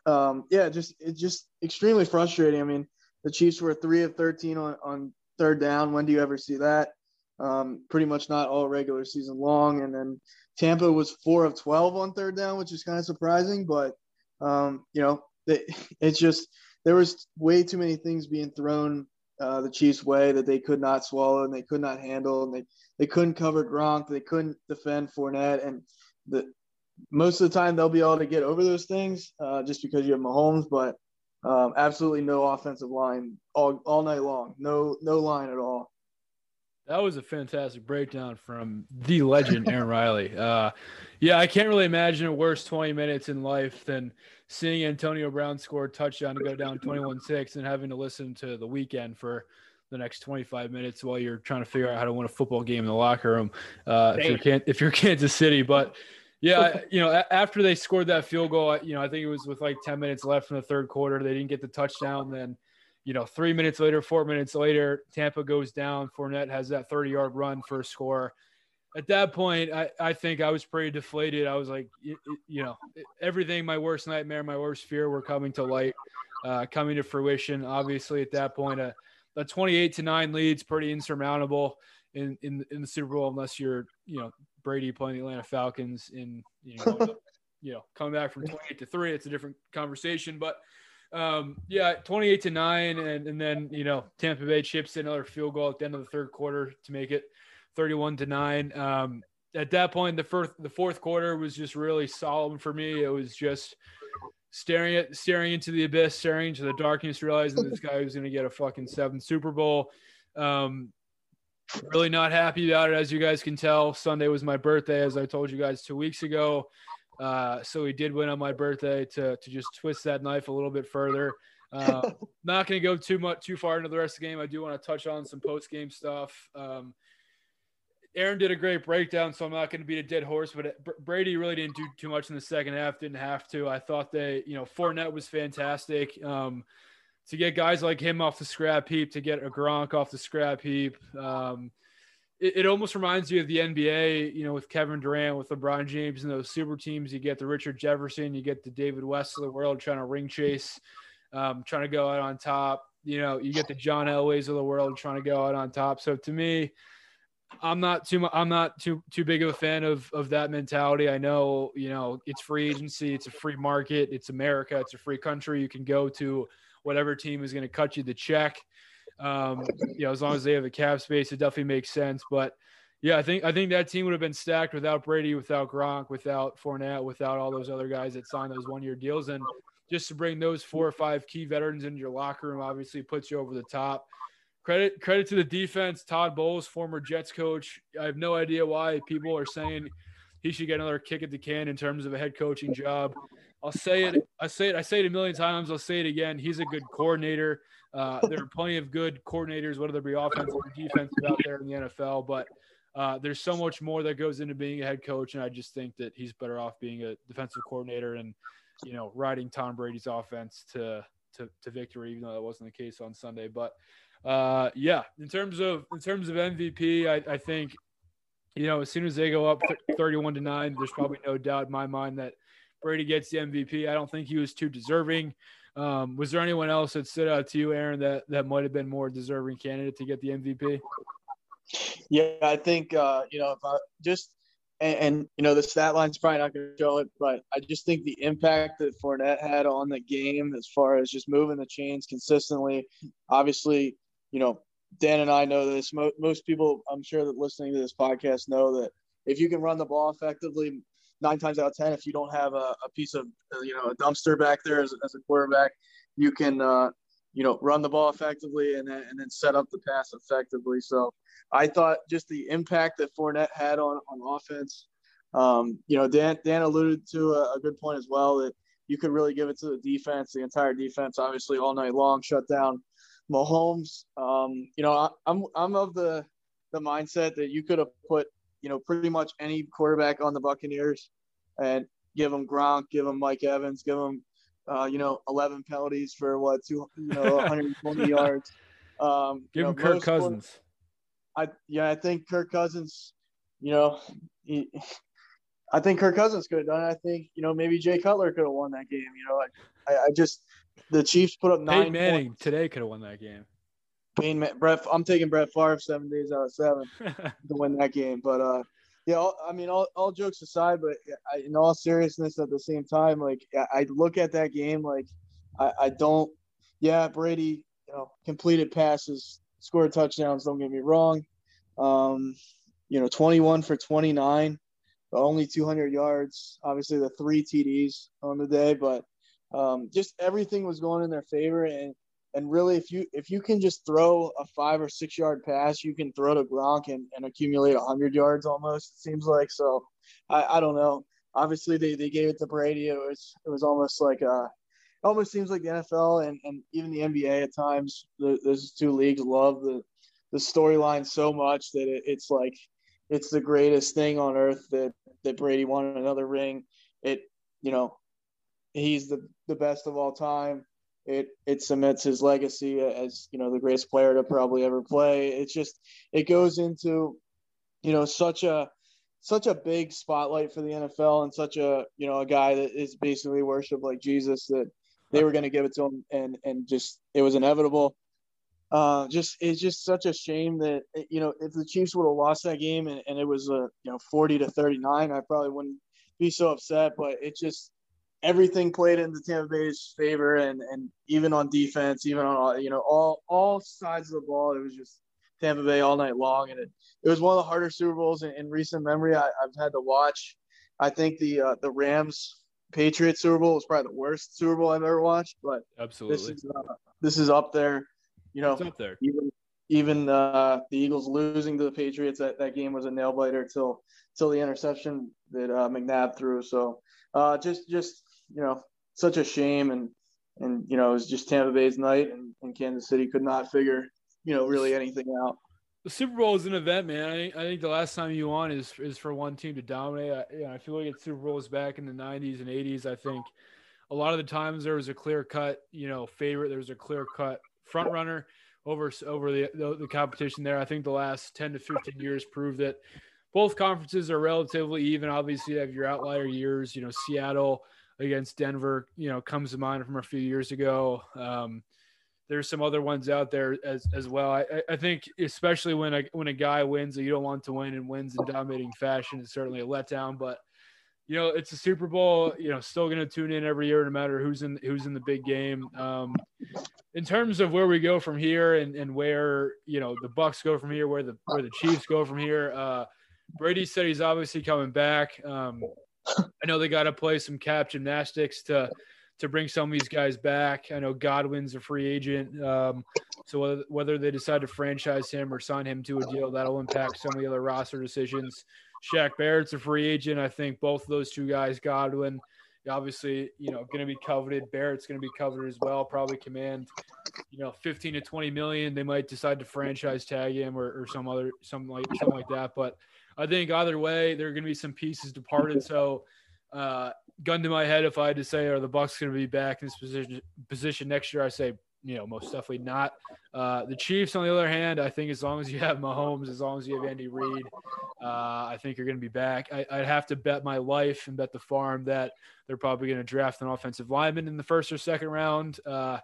[0.04, 2.60] Um, yeah, just it's just extremely frustrating.
[2.60, 2.86] I mean,
[3.24, 5.92] the Chiefs were three of 13 on, on third down.
[5.92, 6.90] When do you ever see that?
[7.38, 9.82] Um, pretty much not all regular season long.
[9.82, 10.20] And then
[10.58, 13.94] Tampa was four of 12 on third down, which is kind of surprising, but
[14.40, 15.64] um, you know, it,
[16.00, 16.48] it's just
[16.84, 19.06] there was way too many things being thrown
[19.40, 22.54] uh, the Chiefs' way that they could not swallow and they could not handle, and
[22.54, 22.64] they
[22.98, 25.82] they couldn't cover Gronk, they couldn't defend Fournette, and
[26.26, 26.50] the
[27.10, 30.06] most of the time they'll be able to get over those things uh, just because
[30.06, 30.96] you have Mahomes, but
[31.46, 35.92] um, absolutely no offensive line all, all night long, no no line at all.
[36.88, 40.36] That was a fantastic breakdown from the legend Aaron Riley.
[40.36, 40.70] Uh,
[41.20, 44.12] yeah, I can't really imagine a worse 20 minutes in life than
[44.48, 48.56] seeing Antonio Brown score a touchdown to go down 21-6 and having to listen to
[48.56, 49.46] the Weeknd for
[49.90, 52.62] the next 25 minutes while you're trying to figure out how to win a football
[52.62, 53.50] game in the locker room.
[53.86, 55.96] Uh, if you're if you're Kansas City, but
[56.40, 59.46] yeah, you know, after they scored that field goal, you know, I think it was
[59.46, 62.30] with like 10 minutes left in the third quarter, they didn't get the touchdown.
[62.30, 62.56] Then
[63.06, 66.08] you know, three minutes later, four minutes later, Tampa goes down.
[66.08, 68.34] Fournette has that 30 yard run for a score.
[68.96, 71.46] At that point, I, I think I was pretty deflated.
[71.46, 72.16] I was like, you,
[72.48, 72.76] you know,
[73.22, 75.94] everything, my worst nightmare, my worst fear were coming to light,
[76.44, 77.64] uh, coming to fruition.
[77.64, 78.92] Obviously, at that point, a,
[79.36, 81.76] a 28 to 9 lead's pretty insurmountable
[82.14, 84.32] in, in, in the Super Bowl, unless you're, you know,
[84.66, 87.16] Brady playing the Atlanta Falcons in, you know,
[87.62, 89.12] you know, coming back from 28 to 3.
[89.12, 90.40] It's a different conversation.
[90.40, 90.56] But,
[91.12, 92.98] um, yeah, 28 to 9.
[92.98, 95.94] And, and then, you know, Tampa Bay chips in another field goal at the end
[95.94, 97.22] of the third quarter to make it
[97.76, 98.76] 31 to 9.
[98.76, 99.22] Um,
[99.54, 103.04] at that point, the first, the fourth quarter was just really solemn for me.
[103.04, 103.76] It was just
[104.50, 108.24] staring at, staring into the abyss, staring into the darkness, realizing this guy was going
[108.24, 109.92] to get a fucking seventh Super Bowl.
[110.34, 110.92] Um,
[111.92, 113.94] really not happy about it, as you guys can tell.
[113.94, 116.68] Sunday was my birthday, as I told you guys two weeks ago.
[117.18, 120.52] Uh, so we did win on my birthday to to just twist that knife a
[120.52, 121.32] little bit further.
[121.72, 122.10] Uh,
[122.44, 124.40] not going to go too much too far into the rest of the game.
[124.40, 126.48] I do want to touch on some post game stuff.
[126.54, 126.94] Um,
[128.14, 130.52] Aaron did a great breakdown, so I'm not going to beat a dead horse.
[130.54, 132.98] But Brady really didn't do too much in the second half.
[132.98, 133.68] Didn't have to.
[133.68, 136.22] I thought they, you know, Fournette was fantastic.
[136.24, 136.64] Um,
[137.28, 140.18] to get guys like him off the scrap heap, to get a Gronk off the
[140.18, 140.96] scrap heap.
[141.18, 141.72] Um,
[142.38, 145.86] it, it, almost reminds you of the NBA, you know, with Kevin Durant, with LeBron
[145.86, 147.12] James and those super teams.
[147.12, 150.04] You get the Richard Jefferson, you get the David West of the world trying to
[150.04, 150.78] ring chase,
[151.32, 152.84] um, trying to go out on top.
[153.04, 155.70] You know, you get the John Elways of the world trying to go out on
[155.70, 156.00] top.
[156.00, 156.72] So to me,
[157.62, 161.08] I'm not too I'm not too too big of a fan of of that mentality.
[161.08, 164.98] I know, you know, it's free agency, it's a free market, it's America, it's a
[164.98, 165.62] free country.
[165.62, 166.48] You can go to
[166.86, 168.56] whatever team is going to cut you the check.
[169.18, 169.64] Um,
[169.96, 172.22] you know, as long as they have the cap space, it definitely makes sense.
[172.30, 172.52] But
[173.02, 176.10] Yeah, I think I think that team would have been stacked without Brady, without Gronk,
[176.10, 179.28] without Fournette, without all those other guys that signed those one year deals.
[179.28, 179.42] And
[179.90, 183.30] just to bring those four or five key veterans into your locker room obviously puts
[183.30, 184.06] you over the top.
[184.64, 186.04] Credit credit to the defense.
[186.04, 187.80] Todd Bowles, former Jets coach.
[188.00, 189.88] I have no idea why people are saying
[190.42, 193.14] he should get another kick at the can in terms of a head coaching job.
[193.62, 194.28] I'll say it.
[194.40, 194.76] I say it.
[194.76, 195.70] I say it a million times.
[195.70, 196.38] I'll say it again.
[196.38, 197.62] He's a good coordinator.
[197.94, 201.56] Uh, there are plenty of good coordinators, whether they be offensive or defensive, out there
[201.56, 202.26] in the NFL.
[202.26, 202.46] But
[202.94, 205.74] uh, there's so much more that goes into being a head coach, and I just
[205.74, 208.34] think that he's better off being a defensive coordinator and
[208.84, 211.04] you know riding Tom Brady's offense to
[211.36, 213.48] to, to victory, even though that wasn't the case on Sunday.
[213.48, 213.72] But
[214.24, 217.74] uh, yeah, in terms of in terms of MVP, I, I think
[218.54, 219.60] you know as soon as they go up
[219.96, 222.34] 31 to nine, there's probably no doubt in my mind that
[222.86, 223.88] Brady gets the MVP.
[223.88, 225.34] I don't think he was too deserving.
[225.74, 228.72] Um, was there anyone else that stood out to you, Aaron, that that might have
[228.72, 230.78] been more deserving candidate to get the MVP?
[232.08, 234.30] Yeah, I think uh, you know if I just
[234.78, 237.58] and, and, you know the stat line's probably not going to show it, but I
[237.58, 241.56] just think the impact that Fournette had on the game, as far as just moving
[241.56, 242.86] the chains consistently.
[243.28, 243.96] Obviously,
[244.30, 244.60] you know
[245.00, 245.92] Dan and I know this.
[245.92, 248.92] Most, most people, I'm sure that listening to this podcast know that
[249.26, 250.82] if you can run the ball effectively,
[251.20, 253.26] nine times out of ten, if you don't have a, a piece of
[253.62, 255.72] you know a dumpster back there as, as a quarterback,
[256.16, 256.90] you can uh,
[257.32, 260.80] you know run the ball effectively and then, and then set up the pass effectively.
[260.80, 261.12] So
[261.52, 264.88] I thought just the impact that Fournette had on on offense.
[265.34, 268.52] Um, you know, Dan Dan alluded to a, a, good point as well that
[268.88, 272.22] you could really give it to the defense, the entire defense, obviously all night long,
[272.22, 272.82] shut down
[273.30, 274.04] Mahomes.
[274.16, 276.24] Um, you know, I, I'm I'm of the
[276.72, 278.26] the mindset that you could have put
[278.62, 281.10] you know pretty much any quarterback on the Buccaneers
[281.62, 284.22] and give them Gronk, give them Mike Evans, give them
[284.68, 288.50] uh, you know 11 penalties for what two you know 120 yards.
[288.98, 290.58] Um, give know, him Kirk Cousins.
[291.36, 293.12] I yeah, I think Kirk Cousins,
[293.60, 294.00] you know,
[294.44, 294.70] he,
[295.72, 296.86] I think Kirk Cousins could have done it.
[296.86, 299.00] I think you know maybe Jay Cutler could have won that game.
[299.00, 299.42] You know,
[299.88, 300.42] I, I just
[300.90, 301.78] the Chiefs put up nine.
[301.78, 302.42] Peyton Manning points.
[302.42, 303.44] today could have won that game.
[304.18, 308.20] Payne, Brett, I'm taking Brett Favre seven days out of seven to win that game.
[308.22, 308.62] But uh,
[309.04, 310.96] yeah, all, I mean, all, all jokes aside, but
[311.32, 315.06] I, in all seriousness, at the same time, like I look at that game, like
[315.58, 316.30] I, I don't.
[316.80, 320.44] Yeah, Brady, you know, completed passes, scored touchdowns.
[320.44, 321.24] Don't get me wrong.
[321.78, 322.34] Um,
[322.88, 324.58] you know, 21 for 29,
[325.10, 326.58] but only 200 yards.
[326.62, 329.04] Obviously, the three TDs on the day, but
[329.54, 331.64] um, just everything was going in their favor.
[331.64, 331.94] And
[332.36, 335.82] and really, if you if you can just throw a five or six yard pass,
[335.82, 338.92] you can throw to Gronk and, and accumulate 100 yards almost.
[338.94, 339.82] It seems like so.
[340.28, 341.06] I, I don't know.
[341.34, 342.88] Obviously, they, they gave it to Brady.
[342.88, 344.50] It was it was almost like uh, a
[345.02, 348.06] almost seems like the NFL and, and even the NBA at times.
[348.18, 349.82] The, those two leagues love the
[350.32, 352.54] the storyline so much that it, it's like
[353.08, 354.92] it's the greatest thing on earth that
[355.24, 356.64] that Brady won another ring.
[357.02, 357.22] It
[357.62, 357.96] you know
[358.74, 360.66] he's the the best of all time.
[361.06, 365.28] It it cements his legacy as you know the greatest player to probably ever play.
[365.28, 365.78] It's just
[366.12, 367.16] it goes into
[367.82, 368.68] you know such a
[369.20, 372.70] such a big spotlight for the NFL and such a you know a guy that
[372.80, 374.70] is basically worshipped like Jesus that
[375.12, 377.94] they were going to give it to him and and just it was inevitable
[378.72, 382.16] uh, just it's just such a shame that you know if the Chiefs would have
[382.16, 385.50] lost that game and, and it was a you know 40 to 39, I probably
[385.50, 385.78] wouldn't
[386.18, 386.92] be so upset.
[386.96, 387.70] But it just
[388.22, 392.70] everything played into Tampa Bay's favor, and and even on defense, even on all you
[392.70, 395.00] know all all sides of the ball, it was just
[395.40, 396.70] Tampa Bay all night long, and it,
[397.02, 399.72] it was one of the harder Super Bowls in, in recent memory I, have had
[399.72, 400.36] to watch.
[400.78, 402.36] I think the uh, the Rams
[402.72, 406.44] Patriots Super Bowl was probably the worst Super Bowl I've ever watched, but absolutely this
[406.44, 407.86] is, uh, this is up there
[408.36, 408.98] you know, up there.
[409.00, 409.30] even
[409.70, 413.48] even uh, the Eagles losing to the Patriots, that, that game was a nail biter
[413.50, 413.82] till
[414.16, 416.42] till the interception that uh, McNabb threw.
[416.42, 416.80] So
[417.14, 418.02] uh, just just
[418.34, 418.62] you know,
[418.94, 419.90] such a shame, and
[420.38, 423.50] and you know, it was just Tampa Bay's night, and, and Kansas City could not
[423.50, 423.84] figure
[424.24, 425.36] you know really anything out.
[425.84, 427.08] The Super Bowl is an event, man.
[427.08, 429.62] I think, I think the last time you won is is for one team to
[429.62, 430.12] dominate.
[430.12, 432.86] I, you know, I feel like it's Super Bowls back in the '90s and '80s.
[432.86, 433.24] I think
[433.90, 436.48] a lot of the times there was a clear cut, you know, favorite.
[436.48, 438.26] There was a clear cut front runner
[438.64, 440.58] over over the, the, the competition there.
[440.58, 442.76] I think the last 10 to 15 years proved that
[443.32, 445.08] both conferences are relatively even.
[445.08, 446.74] Obviously, you have your outlier years.
[446.74, 447.62] You know, Seattle
[447.98, 451.02] against Denver, you know, comes to mind from a few years ago.
[451.14, 451.62] Um,
[452.28, 454.30] there's some other ones out there as as well.
[454.32, 457.52] I, I think especially when a when a guy wins that you don't want to
[457.52, 460.18] win and wins in dominating fashion is certainly a letdown.
[460.18, 460.38] But
[461.08, 462.32] you know, it's a Super Bowl.
[462.38, 464.94] You know, still going to tune in every year, no matter who's in who's in
[464.94, 465.68] the big game.
[465.78, 466.16] Um,
[466.94, 470.42] in terms of where we go from here and, and where you know the Bucks
[470.42, 472.86] go from here, where the where the Chiefs go from here, uh,
[473.38, 475.20] Brady said he's obviously coming back.
[475.24, 475.62] Um,
[476.18, 478.70] I know they got to play some cap gymnastics to
[479.18, 480.66] to bring some of these guys back.
[480.74, 482.84] I know Godwin's a free agent, um,
[483.24, 486.60] so whether, whether they decide to franchise him or sign him to a deal, that'll
[486.60, 488.44] impact some of the other roster decisions.
[488.92, 490.20] Shaq Barrett's a free agent.
[490.20, 492.20] I think both of those two guys, Godwin,
[492.68, 494.50] obviously, you know, going to be coveted.
[494.52, 495.84] Barrett's going to be coveted as well.
[495.84, 496.68] Probably command,
[497.30, 498.74] you know, 15 to 20 million.
[498.74, 502.28] They might decide to franchise tag him or, or some other something like something like
[502.28, 502.52] that.
[502.54, 502.76] But
[503.18, 505.62] I think either way, there are going to be some pieces departed.
[505.66, 506.04] So,
[506.52, 506.90] uh,
[507.24, 509.26] gun to my head, if I had to say, are the Bucks going to be
[509.26, 511.24] back in this position position next year?
[511.24, 512.94] I say, you know, most definitely not.
[513.32, 516.28] Uh, the Chiefs, on the other hand, I think as long as you have Mahomes,
[516.28, 517.44] as long as you have Andy Reid,
[518.02, 519.48] uh, I think you're going to be back.
[519.52, 522.12] I, would have to bet my life and bet the farm that
[522.46, 525.60] they're probably going to draft an offensive lineman in the first or second round.
[525.66, 525.98] Uh,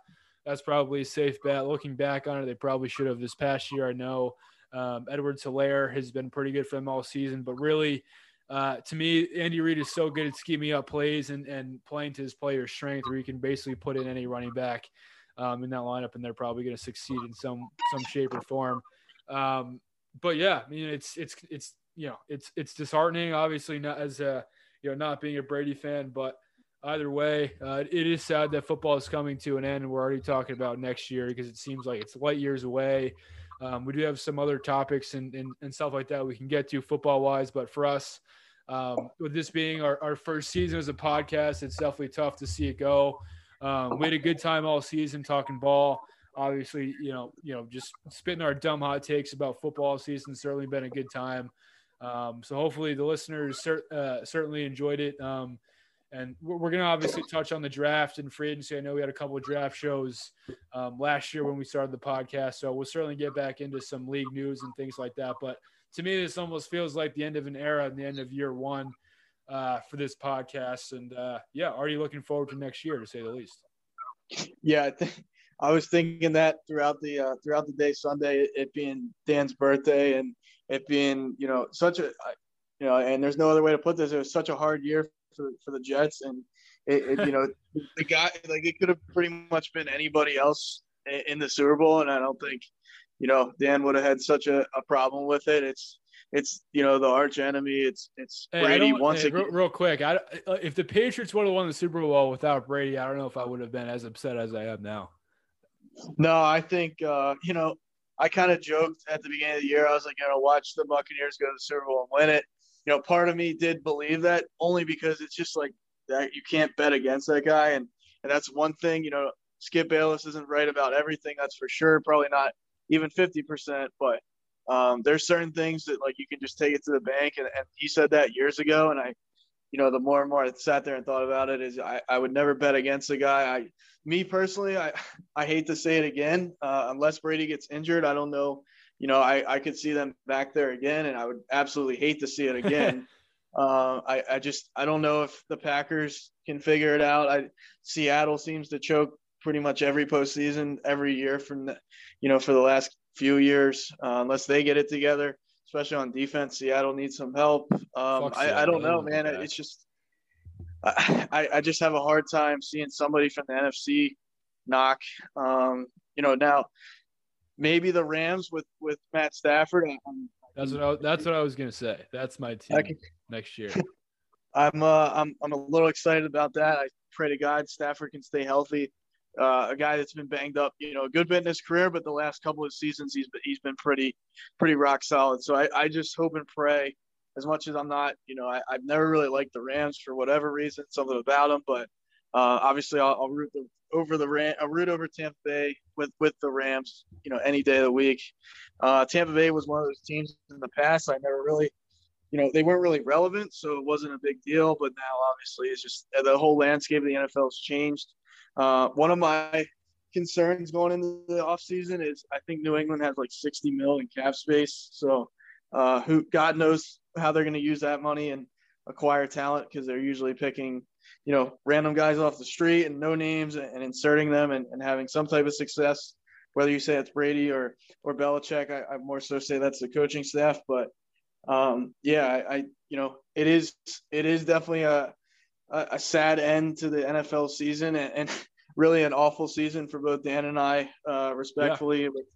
[0.46, 1.66] that's probably a safe bet.
[1.66, 3.88] Looking back on it, they probably should have this past year.
[3.88, 4.34] I know
[4.72, 8.04] um, Edwards-Helaire has been pretty good for them all season, but really,
[8.50, 12.12] uh, to me, Andy Reid is so good at scheming up plays and, and playing
[12.14, 14.88] to his player's strength, where he can basically put in any running back
[15.38, 18.42] um, in that lineup, and they're probably going to succeed in some some shape or
[18.42, 18.82] form.
[19.28, 19.80] Um,
[20.20, 23.32] but yeah, I mean, it's it's it's you know, it's it's disheartening.
[23.32, 24.44] Obviously, not as a
[24.82, 26.36] you know not being a Brady fan, but
[26.84, 30.00] either way, uh, it is sad that football is coming to an end, and we're
[30.00, 33.14] already talking about next year because it seems like it's light years away.
[33.62, 36.48] Um, we do have some other topics and, and, and stuff like that we can
[36.48, 38.20] get to football wise, but for us,
[38.68, 42.46] um, with this being our, our first season as a podcast, it's definitely tough to
[42.46, 43.18] see it go.
[43.60, 46.00] Um, we had a good time all season talking ball.
[46.34, 50.34] Obviously, you know, you know, just spitting our dumb hot takes about football season.
[50.34, 51.50] Certainly been a good time.
[52.00, 55.20] Um, so hopefully the listeners cer- uh, certainly enjoyed it.
[55.20, 55.58] Um,
[56.12, 58.76] and we're, going to obviously touch on the draft and free agency.
[58.76, 60.32] I know we had a couple of draft shows
[60.74, 64.06] um, last year when we started the podcast, so we'll certainly get back into some
[64.06, 65.36] league news and things like that.
[65.40, 65.56] But
[65.94, 68.30] to me, this almost feels like the end of an era and the end of
[68.30, 68.92] year one
[69.48, 70.92] uh, for this podcast.
[70.92, 73.58] And uh, yeah, already looking forward to next year to say the least.
[74.62, 75.08] Yeah, I
[75.60, 80.18] I was thinking that throughout the uh, throughout the day Sunday, it being Dan's birthday
[80.18, 80.34] and
[80.68, 82.10] it being you know such a
[82.80, 84.12] you know, and there's no other way to put this.
[84.12, 86.42] It was such a hard year for, for the Jets, and
[86.86, 87.46] it, it you know
[87.96, 90.82] the guy like it could have pretty much been anybody else
[91.26, 92.62] in the Super Bowl, and I don't think
[93.18, 95.62] you know Dan would have had such a, a problem with it.
[95.62, 95.98] It's
[96.32, 97.80] it's you know the arch enemy.
[97.80, 99.42] It's it's hey, Brady once hey, again.
[99.42, 100.18] Real, real, quick, I,
[100.62, 103.36] if the Patriots would have won the Super Bowl without Brady, I don't know if
[103.36, 105.10] I would have been as upset as I am now.
[106.16, 107.76] No, I think uh, you know
[108.18, 109.86] I kind of joked at the beginning of the year.
[109.86, 112.34] I was like, you know, watch the Buccaneers go to the Super Bowl and win
[112.34, 112.44] it.
[112.86, 115.72] You know, part of me did believe that only because it's just like
[116.08, 117.86] that you can't bet against that guy, and
[118.22, 119.04] and that's one thing.
[119.04, 121.36] You know, Skip Bayless isn't right about everything.
[121.38, 122.00] That's for sure.
[122.04, 122.52] Probably not
[122.90, 124.20] even fifty percent, but
[124.68, 127.46] um, there's certain things that like you can just take it to the bank, and,
[127.46, 129.14] and he said that years ago, and I,
[129.70, 132.00] you know, the more and more I sat there and thought about it, is I,
[132.08, 133.56] I would never bet against a guy.
[133.56, 133.66] I,
[134.04, 134.92] me personally, I,
[135.36, 138.62] I hate to say it again, uh, unless Brady gets injured, I don't know.
[139.02, 142.20] You know, I, I could see them back there again, and I would absolutely hate
[142.20, 143.08] to see it again.
[143.58, 147.28] uh, I, I just I don't know if the Packers can figure it out.
[147.28, 147.48] I
[147.82, 151.78] Seattle seems to choke pretty much every postseason every year from the,
[152.20, 155.36] you know, for the last few years, uh, unless they get it together,
[155.66, 156.60] especially on defense.
[156.60, 157.66] Seattle needs some help.
[157.72, 159.26] Um, I, I, don't know, man.
[159.26, 159.84] It's just
[160.84, 164.10] I, I just have a hard time seeing somebody from the NFC
[164.68, 165.00] knock.
[165.36, 166.66] Um, you know, now
[167.58, 169.88] maybe the Rams with with Matt Stafford.
[170.06, 172.00] I'm, that's what I, that's what I was gonna say.
[172.12, 172.96] That's my team can,
[173.30, 173.70] next year.
[174.54, 176.78] I'm uh I'm I'm a little excited about that.
[176.78, 178.90] I pray to God Stafford can stay healthy
[179.40, 181.90] uh, a guy that's been banged up, you know, a good bit in his career,
[181.90, 184.14] but the last couple of seasons he's been, he's been pretty
[184.58, 185.42] pretty rock solid.
[185.42, 186.94] So I, I just hope and pray.
[187.38, 190.14] As much as I'm not, you know, I, have never really liked the Rams for
[190.14, 191.84] whatever reason, something about them, but
[192.34, 196.10] uh, obviously I'll, I'll, root the, over the Ram, I'll root over Tampa Bay with
[196.20, 198.22] with the Rams, you know, any day of the week.
[198.80, 201.70] Uh, Tampa Bay was one of those teams in the past I never really
[202.32, 204.74] you know, they weren't really relevant, so it wasn't a big deal.
[204.80, 208.06] But now, obviously, it's just the whole landscape of the NFL has changed.
[208.56, 209.66] Uh, one of my
[210.14, 214.08] concerns going into the offseason is I think New England has like 60 mil in
[214.14, 214.88] cap space.
[214.92, 215.30] So
[215.72, 218.46] uh, who God knows how they're going to use that money and
[218.86, 220.82] acquire talent because they're usually picking,
[221.24, 224.66] you know, random guys off the street and no names and, and inserting them and,
[224.70, 226.14] and, having some type of success.
[226.54, 229.88] Whether you say it's Brady or or Belichick, I, I more so say that's the
[229.88, 230.60] coaching staff.
[230.68, 230.88] But
[231.48, 233.72] um, yeah, I, I you know it is
[234.10, 235.14] it is definitely a
[235.72, 238.30] a, sad end to the NFL season, and, and
[238.76, 242.26] really an awful season for both Dan and I, uh, respectfully, with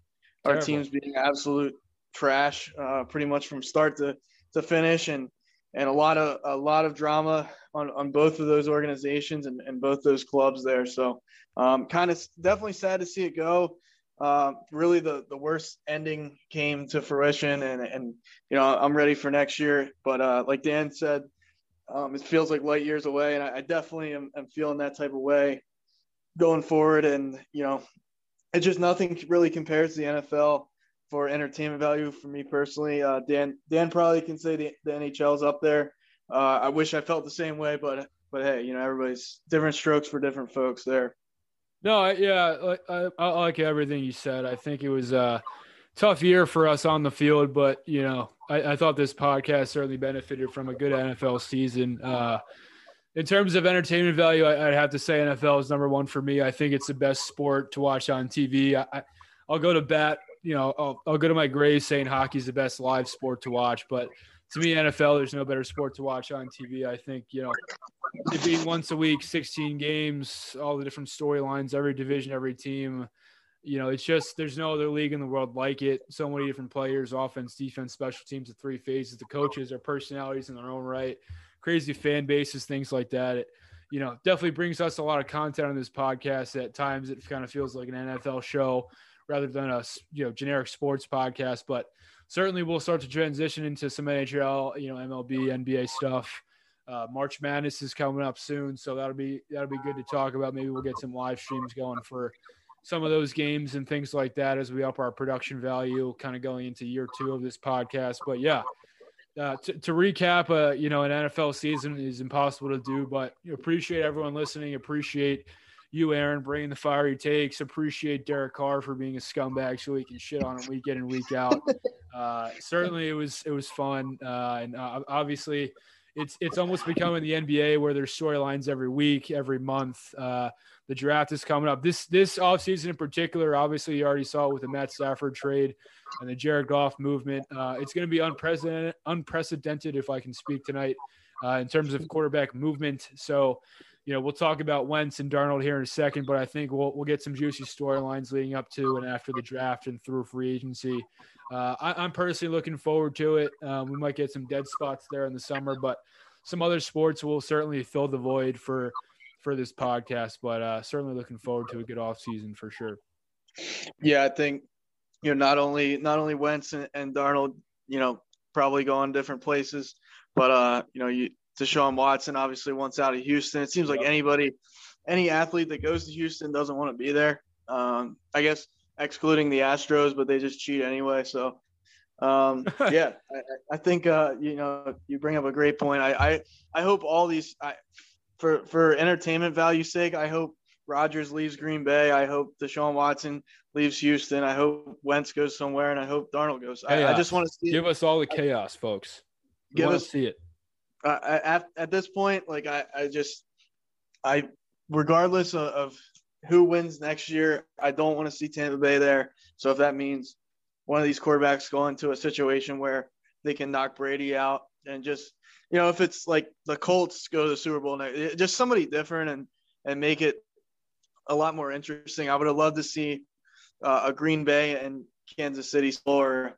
[0.45, 0.67] our Terrible.
[0.67, 1.75] teams being absolute
[2.15, 4.17] trash, uh, pretty much from start to,
[4.55, 5.29] to finish, and
[5.77, 9.61] and a lot of a lot of drama on, on both of those organizations and,
[9.61, 10.87] and both those clubs there.
[10.87, 11.21] So
[11.57, 13.77] um, kind of definitely sad to see it go.
[14.19, 18.15] Um, really, the the worst ending came to fruition, and and
[18.51, 19.91] you know I'm ready for next year.
[20.03, 21.23] But uh, like Dan said,
[21.93, 24.97] um, it feels like light years away, and I, I definitely am, am feeling that
[24.97, 25.63] type of way
[26.39, 27.05] going forward.
[27.05, 27.83] And you know,
[28.55, 30.69] it just nothing really compares to the NFL
[31.11, 33.03] for entertainment value for me personally.
[33.03, 35.95] Uh, Dan Dan probably can say the, the NHL's up there.
[36.31, 39.75] Uh, I wish I felt the same way, but but hey, you know everybody's different
[39.75, 41.15] strokes for different folks there.
[41.83, 44.45] No, yeah, I, I, like everything you said.
[44.45, 45.43] I think it was a
[45.95, 49.69] tough year for us on the field, but you know, I, I thought this podcast
[49.69, 52.01] certainly benefited from a good NFL season.
[52.03, 52.41] Uh,
[53.15, 56.21] in terms of entertainment value, I, I'd have to say NFL is number one for
[56.21, 56.43] me.
[56.43, 58.75] I think it's the best sport to watch on TV.
[58.75, 59.03] I,
[59.49, 60.19] I'll go to bat.
[60.47, 63.51] You know, I'll, I'll go to my grave saying hockey's the best live sport to
[63.51, 64.09] watch, but
[64.53, 66.87] to me, NFL, there's no better sport to watch on TV.
[66.87, 67.53] I think, you know,
[68.33, 73.09] it being once a week, 16 games, all the different storylines, every division, every team.
[73.65, 76.03] You know, it's just there's no other league in the world like it.
[76.11, 80.49] So many different players, offense, defense, special teams, the three phases, the coaches, their personalities
[80.49, 81.19] in their own right,
[81.61, 83.39] crazy fan bases, things like that.
[83.39, 83.49] It,
[83.91, 86.63] you know, definitely brings us a lot of content on this podcast.
[86.63, 88.89] At times, it kind of feels like an NFL show
[89.29, 91.87] rather than a you know generic sports podcast, but
[92.29, 96.43] certainly we'll start to transition into some NHL, you know, MLB, NBA stuff.
[96.89, 100.35] Uh, March Madness is coming up soon, so that'll be that'll be good to talk
[100.35, 100.55] about.
[100.55, 102.33] Maybe we'll get some live streams going for
[102.83, 106.37] some of those games and things like that as we up our production value, kind
[106.37, 108.19] of going into year two of this podcast.
[108.25, 108.63] But yeah,
[109.41, 113.35] uh, to, to recap, uh, you know, an NFL season is impossible to do, but
[113.53, 114.77] appreciate everyone listening.
[114.77, 115.47] Appreciate
[115.91, 117.61] you, Aaron, bringing the fire fiery takes.
[117.61, 120.99] Appreciate Derek Carr for being a scumbag so he can shit on him week in
[120.99, 121.61] and week out.
[122.15, 125.71] Uh, certainly, it was it was fun, uh, and uh, obviously,
[126.15, 130.15] it's it's almost becoming the NBA where there's storylines every week, every month.
[130.17, 130.49] Uh,
[130.89, 131.83] the draft is coming up.
[131.83, 135.75] This this offseason in particular, obviously, you already saw it with the Matt Stafford trade
[136.21, 137.45] and the Jared Goff movement.
[137.55, 140.97] Uh, it's going to be unprecedented, unprecedented, if I can speak tonight,
[141.45, 143.11] uh, in terms of quarterback movement.
[143.15, 143.61] So,
[144.07, 146.71] you know, we'll talk about Wentz and Darnold here in a second, but I think
[146.71, 150.25] we'll we'll get some juicy storylines leading up to and after the draft and through
[150.25, 151.05] free agency.
[151.53, 153.51] Uh, I, I'm personally looking forward to it.
[153.65, 155.99] Um, we might get some dead spots there in the summer, but
[156.45, 158.93] some other sports will certainly fill the void for
[159.41, 160.39] for this podcast.
[160.41, 162.99] But uh, certainly looking forward to a good off season for sure.
[164.01, 164.63] Yeah, I think
[165.23, 167.57] you know not only not only Wentz and, and Darnold,
[167.89, 168.23] you know,
[168.55, 169.97] probably going different places,
[170.37, 173.63] but uh, you know, you Deshaun Watson obviously wants out of Houston.
[173.63, 174.53] It seems like anybody,
[175.09, 177.43] any athlete that goes to Houston doesn't want to be there.
[177.69, 178.67] Um, I guess
[178.99, 181.25] excluding the Astros, but they just cheat anyway.
[181.25, 181.61] So,
[182.21, 186.03] um, yeah, I, I think uh, you know you bring up a great point.
[186.03, 186.41] I I,
[186.75, 187.75] I hope all these I,
[188.39, 192.11] for for entertainment value sake, I hope Rodgers leaves Green Bay.
[192.11, 193.43] I hope Deshaun Watson
[193.75, 194.45] leaves Houston.
[194.45, 196.85] I hope Wentz goes somewhere, and I hope Darnold goes.
[196.85, 199.23] I, I just want to see Give us all the chaos, folks.
[199.73, 200.37] We Give us- see it.
[201.07, 203.45] At at this point, like I, I just,
[204.25, 204.49] I,
[204.89, 205.97] regardless of, of
[206.49, 209.33] who wins next year, I don't want to see Tampa Bay there.
[209.57, 210.37] So if that means
[210.85, 213.11] one of these quarterbacks go into a situation where
[213.45, 215.33] they can knock Brady out and just,
[215.71, 218.87] you know, if it's like the Colts go to the Super Bowl, next, just somebody
[218.87, 219.47] different and
[219.85, 220.37] and make it
[221.29, 222.29] a lot more interesting.
[222.29, 223.23] I would have loved to see
[223.83, 225.05] uh, a Green Bay and
[225.37, 226.49] Kansas City gr-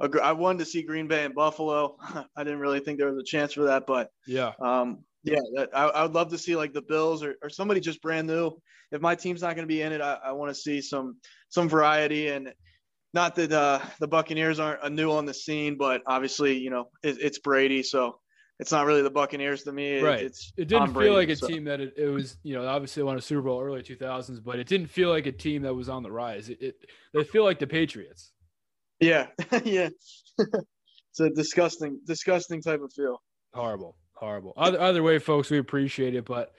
[0.00, 1.96] I wanted to see Green Bay and Buffalo.
[2.36, 4.52] I didn't really think there was a chance for that, but Yeah.
[4.60, 5.38] um, yeah,
[5.74, 8.52] I, I would love to see like the Bills or, or somebody just brand new.
[8.92, 11.16] If my team's not going to be in it, I, I want to see some
[11.48, 12.52] some variety and
[13.14, 16.90] not that uh, the Buccaneers aren't a new on the scene, but obviously you know
[17.02, 18.20] it, it's Brady, so
[18.60, 19.96] it's not really the Buccaneers to me.
[19.96, 20.20] It- Right.
[20.22, 22.66] It's It didn't feel Brady, like a so- team that it, it was, you know,
[22.66, 25.74] obviously won a Super Bowl early 2000s, but it didn't feel like a team that
[25.74, 26.48] was on the rise.
[26.48, 26.74] It, it
[27.12, 28.32] they feel like the Patriots.
[29.00, 29.26] Yeah,
[29.64, 29.88] yeah.
[30.38, 33.22] it's a disgusting, disgusting type of feel.
[33.54, 34.52] Horrible, horrible.
[34.56, 36.52] Other, other way, folks, we appreciate it, but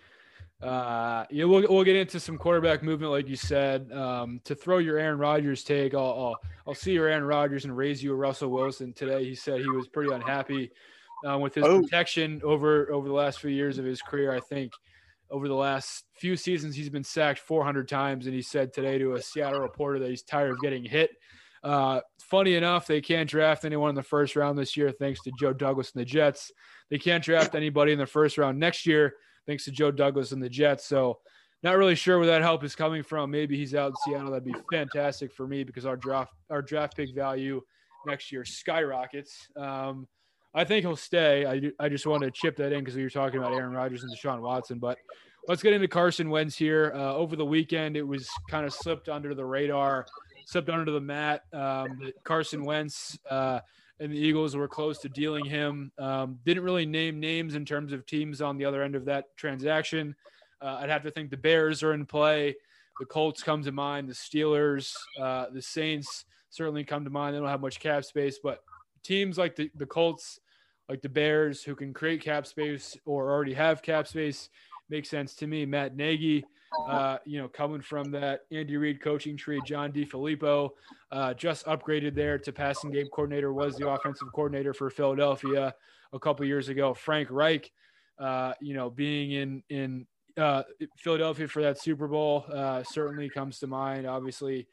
[0.61, 3.91] uh, yeah, we'll we'll get into some quarterback movement, like you said.
[3.91, 7.77] Um, to throw your Aaron Rodgers take, I'll, I'll I'll see your Aaron Rodgers and
[7.77, 9.23] raise you a Russell Wilson today.
[9.23, 10.71] He said he was pretty unhappy
[11.29, 11.81] uh, with his Oh.
[11.81, 14.31] protection over over the last few years of his career.
[14.31, 14.71] I think
[15.29, 19.13] over the last few seasons he's been sacked 400 times, and he said today to
[19.13, 21.11] a Seattle reporter that he's tired of getting hit.
[21.63, 25.31] Uh, funny enough, they can't draft anyone in the first round this year thanks to
[25.39, 26.51] Joe Douglas and the Jets.
[26.89, 30.41] They can't draft anybody in the first round next year thanks to Joe Douglas and
[30.41, 30.85] the Jets.
[30.85, 31.19] So
[31.63, 33.31] not really sure where that help is coming from.
[33.31, 34.31] Maybe he's out in Seattle.
[34.31, 37.61] That'd be fantastic for me because our draft our draft pick value
[38.05, 39.47] next year skyrockets.
[39.57, 40.07] Um,
[40.53, 41.45] I think he'll stay.
[41.45, 44.03] I, I just wanted to chip that in because we were talking about Aaron Rodgers
[44.03, 44.79] and Deshaun Watson.
[44.79, 44.97] But
[45.47, 46.93] let's get into Carson Wentz here.
[46.95, 50.05] Uh, over the weekend, it was kind of slipped under the radar,
[50.47, 51.43] slipped under the mat.
[51.51, 53.59] Um, that Carson Wentz uh,
[53.99, 55.91] and the Eagles were close to dealing him.
[55.99, 59.35] Um, didn't really name names in terms of teams on the other end of that
[59.35, 60.15] transaction.
[60.61, 62.55] Uh, I'd have to think the Bears are in play.
[62.97, 64.07] The Colts come to mind.
[64.07, 67.35] The Steelers, uh, the Saints certainly come to mind.
[67.35, 68.63] They don't have much cap space, but
[69.03, 70.39] teams like the, the Colts,
[70.87, 74.49] like the Bears, who can create cap space or already have cap space,
[74.89, 75.65] makes sense to me.
[75.65, 76.45] Matt Nagy,
[76.87, 80.69] uh, you know, coming from that Andy Reid coaching tree, John DeFilippo,
[81.11, 85.73] uh, just upgraded there to passing game coordinator, was the offensive coordinator for Philadelphia
[86.13, 86.93] a couple years ago.
[86.93, 87.71] Frank Reich,
[88.19, 90.05] uh, you know, being in in
[90.37, 90.63] uh,
[90.97, 94.05] Philadelphia for that Super Bowl uh, certainly comes to mind.
[94.05, 94.67] Obviously,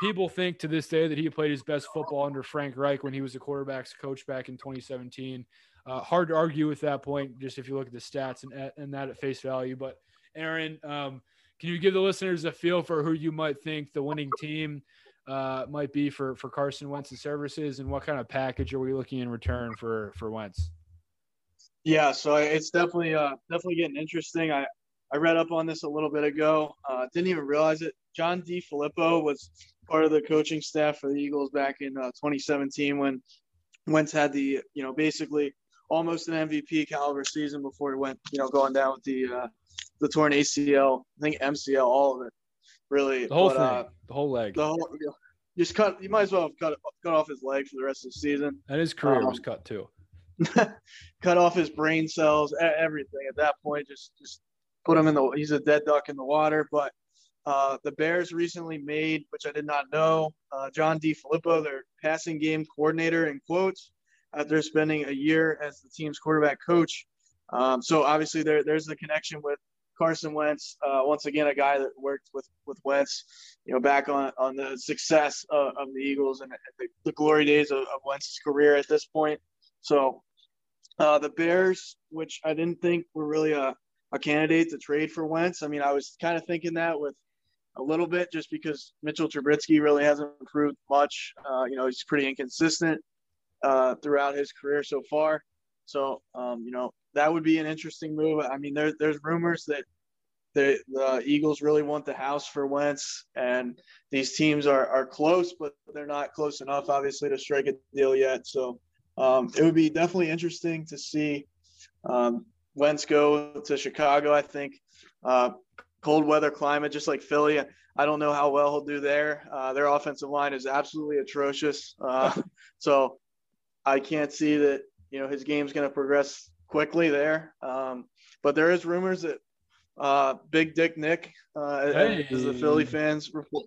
[0.00, 3.12] people think to this day that he played his best football under Frank Reich when
[3.12, 5.44] he was the quarterbacks coach back in 2017.
[5.86, 8.70] Uh, hard to argue with that point, just if you look at the stats and,
[8.76, 9.76] and that at face value.
[9.76, 9.98] But
[10.36, 11.22] Aaron, um,
[11.60, 14.82] can you give the listeners a feel for who you might think the winning team
[15.26, 18.94] uh, might be for for Carson Wentz's services, and what kind of package are we
[18.94, 20.70] looking in return for for Wentz?
[21.84, 24.50] Yeah, so it's definitely uh, definitely getting interesting.
[24.50, 24.66] I
[25.12, 26.74] I read up on this a little bit ago.
[26.88, 27.94] Uh, didn't even realize it.
[28.14, 29.50] John DeFilippo was
[29.88, 33.22] part of the coaching staff for the Eagles back in uh, 2017 when
[33.86, 35.54] Wentz had the, you know, basically
[35.88, 39.46] almost an MVP caliber season before he went, you know, going down with the uh,
[40.00, 42.32] the torn ACL, I think MCL, all of it,
[42.90, 43.26] really.
[43.26, 45.14] The whole but, thing, uh, the whole leg, the whole, you know,
[45.56, 46.02] just cut.
[46.02, 48.18] You might as well have cut cut off his leg for the rest of the
[48.18, 48.58] season.
[48.68, 49.88] and his career um, was cut too.
[51.22, 53.26] cut off his brain cells, everything.
[53.28, 54.40] At that point, just just
[54.84, 55.30] put him in the.
[55.34, 56.68] He's a dead duck in the water.
[56.70, 56.92] But
[57.44, 62.38] uh, the Bears recently made, which I did not know, uh, John DeFilippo their passing
[62.38, 63.90] game coordinator in quotes
[64.34, 67.06] after spending a year as the team's quarterback coach.
[67.50, 69.58] Um, so obviously there there's the connection with
[69.98, 70.76] Carson Wentz.
[70.86, 73.24] Uh, once again, a guy that worked with with Wentz,
[73.64, 77.44] you know, back on on the success of, of the Eagles and the, the glory
[77.44, 79.40] days of, of Wentz's career at this point.
[79.80, 80.22] So
[80.98, 83.74] uh, the Bears, which I didn't think were really a,
[84.12, 85.62] a candidate to trade for Wentz.
[85.62, 87.14] I mean, I was kind of thinking that with
[87.76, 91.32] a little bit just because Mitchell Trubisky really hasn't improved much.
[91.48, 93.00] Uh, you know, he's pretty inconsistent
[93.62, 95.40] uh, throughout his career so far.
[95.86, 98.40] So, um, you know, that would be an interesting move.
[98.40, 99.84] I mean, there, there's rumors that
[100.54, 103.78] the, the Eagles really want the house for Wentz, and
[104.10, 108.14] these teams are, are close, but they're not close enough, obviously, to strike a deal
[108.14, 108.46] yet.
[108.46, 108.78] So,
[109.16, 111.46] um, it would be definitely interesting to see
[112.04, 114.32] um, Wentz go to Chicago.
[114.32, 114.74] I think
[115.24, 115.50] uh,
[116.00, 117.60] cold weather climate, just like Philly.
[117.96, 119.42] I don't know how well he'll do there.
[119.52, 121.96] Uh, their offensive line is absolutely atrocious.
[122.00, 122.40] Uh,
[122.78, 123.18] so
[123.84, 127.54] I can't see that you know his game's going to progress quickly there.
[127.62, 128.04] Um,
[128.42, 129.38] but there is rumors that
[129.98, 131.92] uh, Big Dick Nick, uh,
[132.30, 133.66] as the Philly fans report,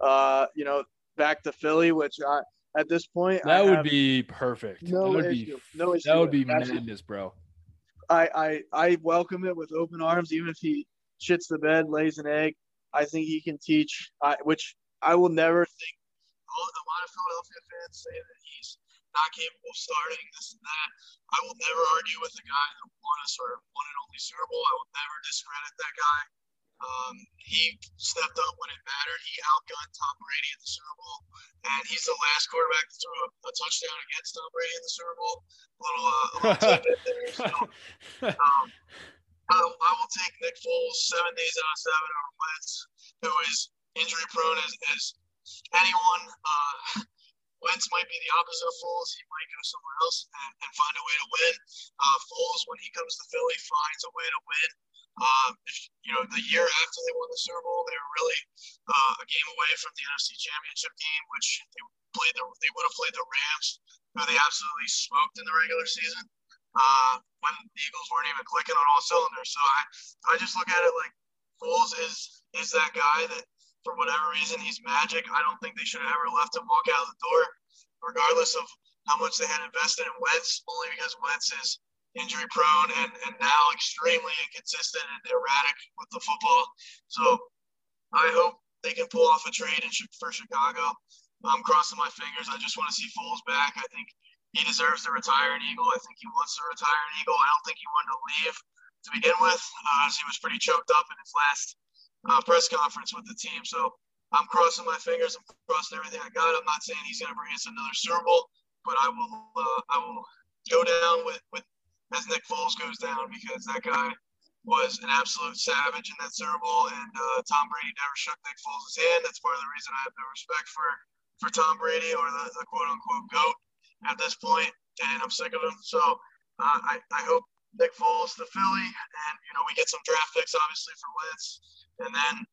[0.00, 0.82] uh, you know,
[1.16, 2.40] back to Philly, which I
[2.78, 4.82] at this point I That would be perfect.
[4.84, 5.56] no that would issue.
[5.56, 6.08] be no issue.
[6.08, 7.34] that would be madness, bro.
[8.08, 10.86] I, I I welcome it with open arms, even if he
[11.20, 12.54] shits the bed, lays an egg.
[12.92, 15.96] I think he can teach, I, which I will never think.
[16.48, 16.58] A
[16.90, 18.78] lot of Philadelphia fans say that he's
[19.14, 20.88] not capable of starting this and that.
[21.34, 24.46] I will never argue with a guy that won us or one and only Super
[24.46, 24.62] Bowl.
[24.62, 26.20] I will never discredit that guy.
[26.80, 29.20] Um, he stepped up when it mattered.
[29.28, 31.18] He outgunned Tom Brady at the Super Bowl,
[31.68, 34.94] and he's the last quarterback to throw a, a touchdown against Tom Brady in the
[34.96, 35.36] Super Bowl.
[35.76, 37.28] Little, uh, a little tidbit there.
[37.36, 37.48] So,
[38.32, 38.66] um,
[39.52, 42.70] I, I will take Nick Foles seven days out of seven over Wentz,
[43.28, 43.56] who is
[44.00, 45.02] injury prone as, as
[45.76, 46.22] anyone.
[46.32, 47.04] Uh,
[47.60, 49.12] Wentz might be the opposite of Foles.
[49.16, 51.54] He might go somewhere else and, and find a way to win.
[52.00, 54.70] Uh, Foles, when he comes to Philly, finds a way to win.
[55.20, 55.50] Um,
[56.06, 58.40] you know, the year after they won the Super Bowl, they were really
[58.88, 61.82] uh, a game away from the NFC Championship game, which they
[62.16, 62.32] played.
[62.32, 63.68] The, they would have played the Rams,
[64.16, 66.24] who they absolutely smoked in the regular season
[66.76, 69.50] uh, when the Eagles weren't even clicking on all cylinders.
[69.50, 69.80] So I,
[70.32, 71.12] I just look at it like
[71.60, 73.44] Foles is is that guy that
[73.84, 75.24] for whatever reason he's magic.
[75.30, 77.42] I don't think they should have ever left him walk out of the door,
[78.04, 78.66] regardless of
[79.08, 81.80] how much they had invested in Wentz, only because Wentz is
[82.18, 86.66] injury prone and, and now extremely inconsistent and erratic with the football.
[87.08, 87.38] So
[88.12, 90.82] I hope they can pull off a trade in, for Chicago.
[91.44, 92.52] I'm crossing my fingers.
[92.52, 93.72] I just want to see Foles back.
[93.78, 94.10] I think
[94.52, 95.88] he deserves to retire an Eagle.
[95.88, 97.38] I think he wants to retire an Eagle.
[97.38, 98.56] I don't think he wanted to leave
[99.00, 101.80] to begin with, uh, as he was pretty choked up in his last
[102.28, 103.64] uh, press conference with the team.
[103.64, 103.92] So
[104.32, 105.36] I'm crossing my fingers.
[105.36, 106.54] I'm crossing everything I got.
[106.54, 108.46] I'm not saying he's going to bring us another Super Bowl,
[108.84, 110.22] but I will uh, I will
[110.70, 111.64] go down with, with
[112.14, 114.10] as Nick Foles goes down because that guy
[114.64, 118.58] was an absolute savage in that Super Bowl, and uh, Tom Brady never shook Nick
[118.60, 119.24] Foles' hand.
[119.24, 120.88] That's part of the reason I have no respect for
[121.40, 123.56] for Tom Brady or the, the quote unquote goat
[124.06, 124.70] at this point,
[125.02, 125.74] and I'm sick of him.
[125.82, 125.98] So
[126.60, 127.42] uh, I I hope
[127.78, 131.86] Nick Foles the Philly, and you know we get some draft picks obviously for Wentz,
[132.00, 132.46] and then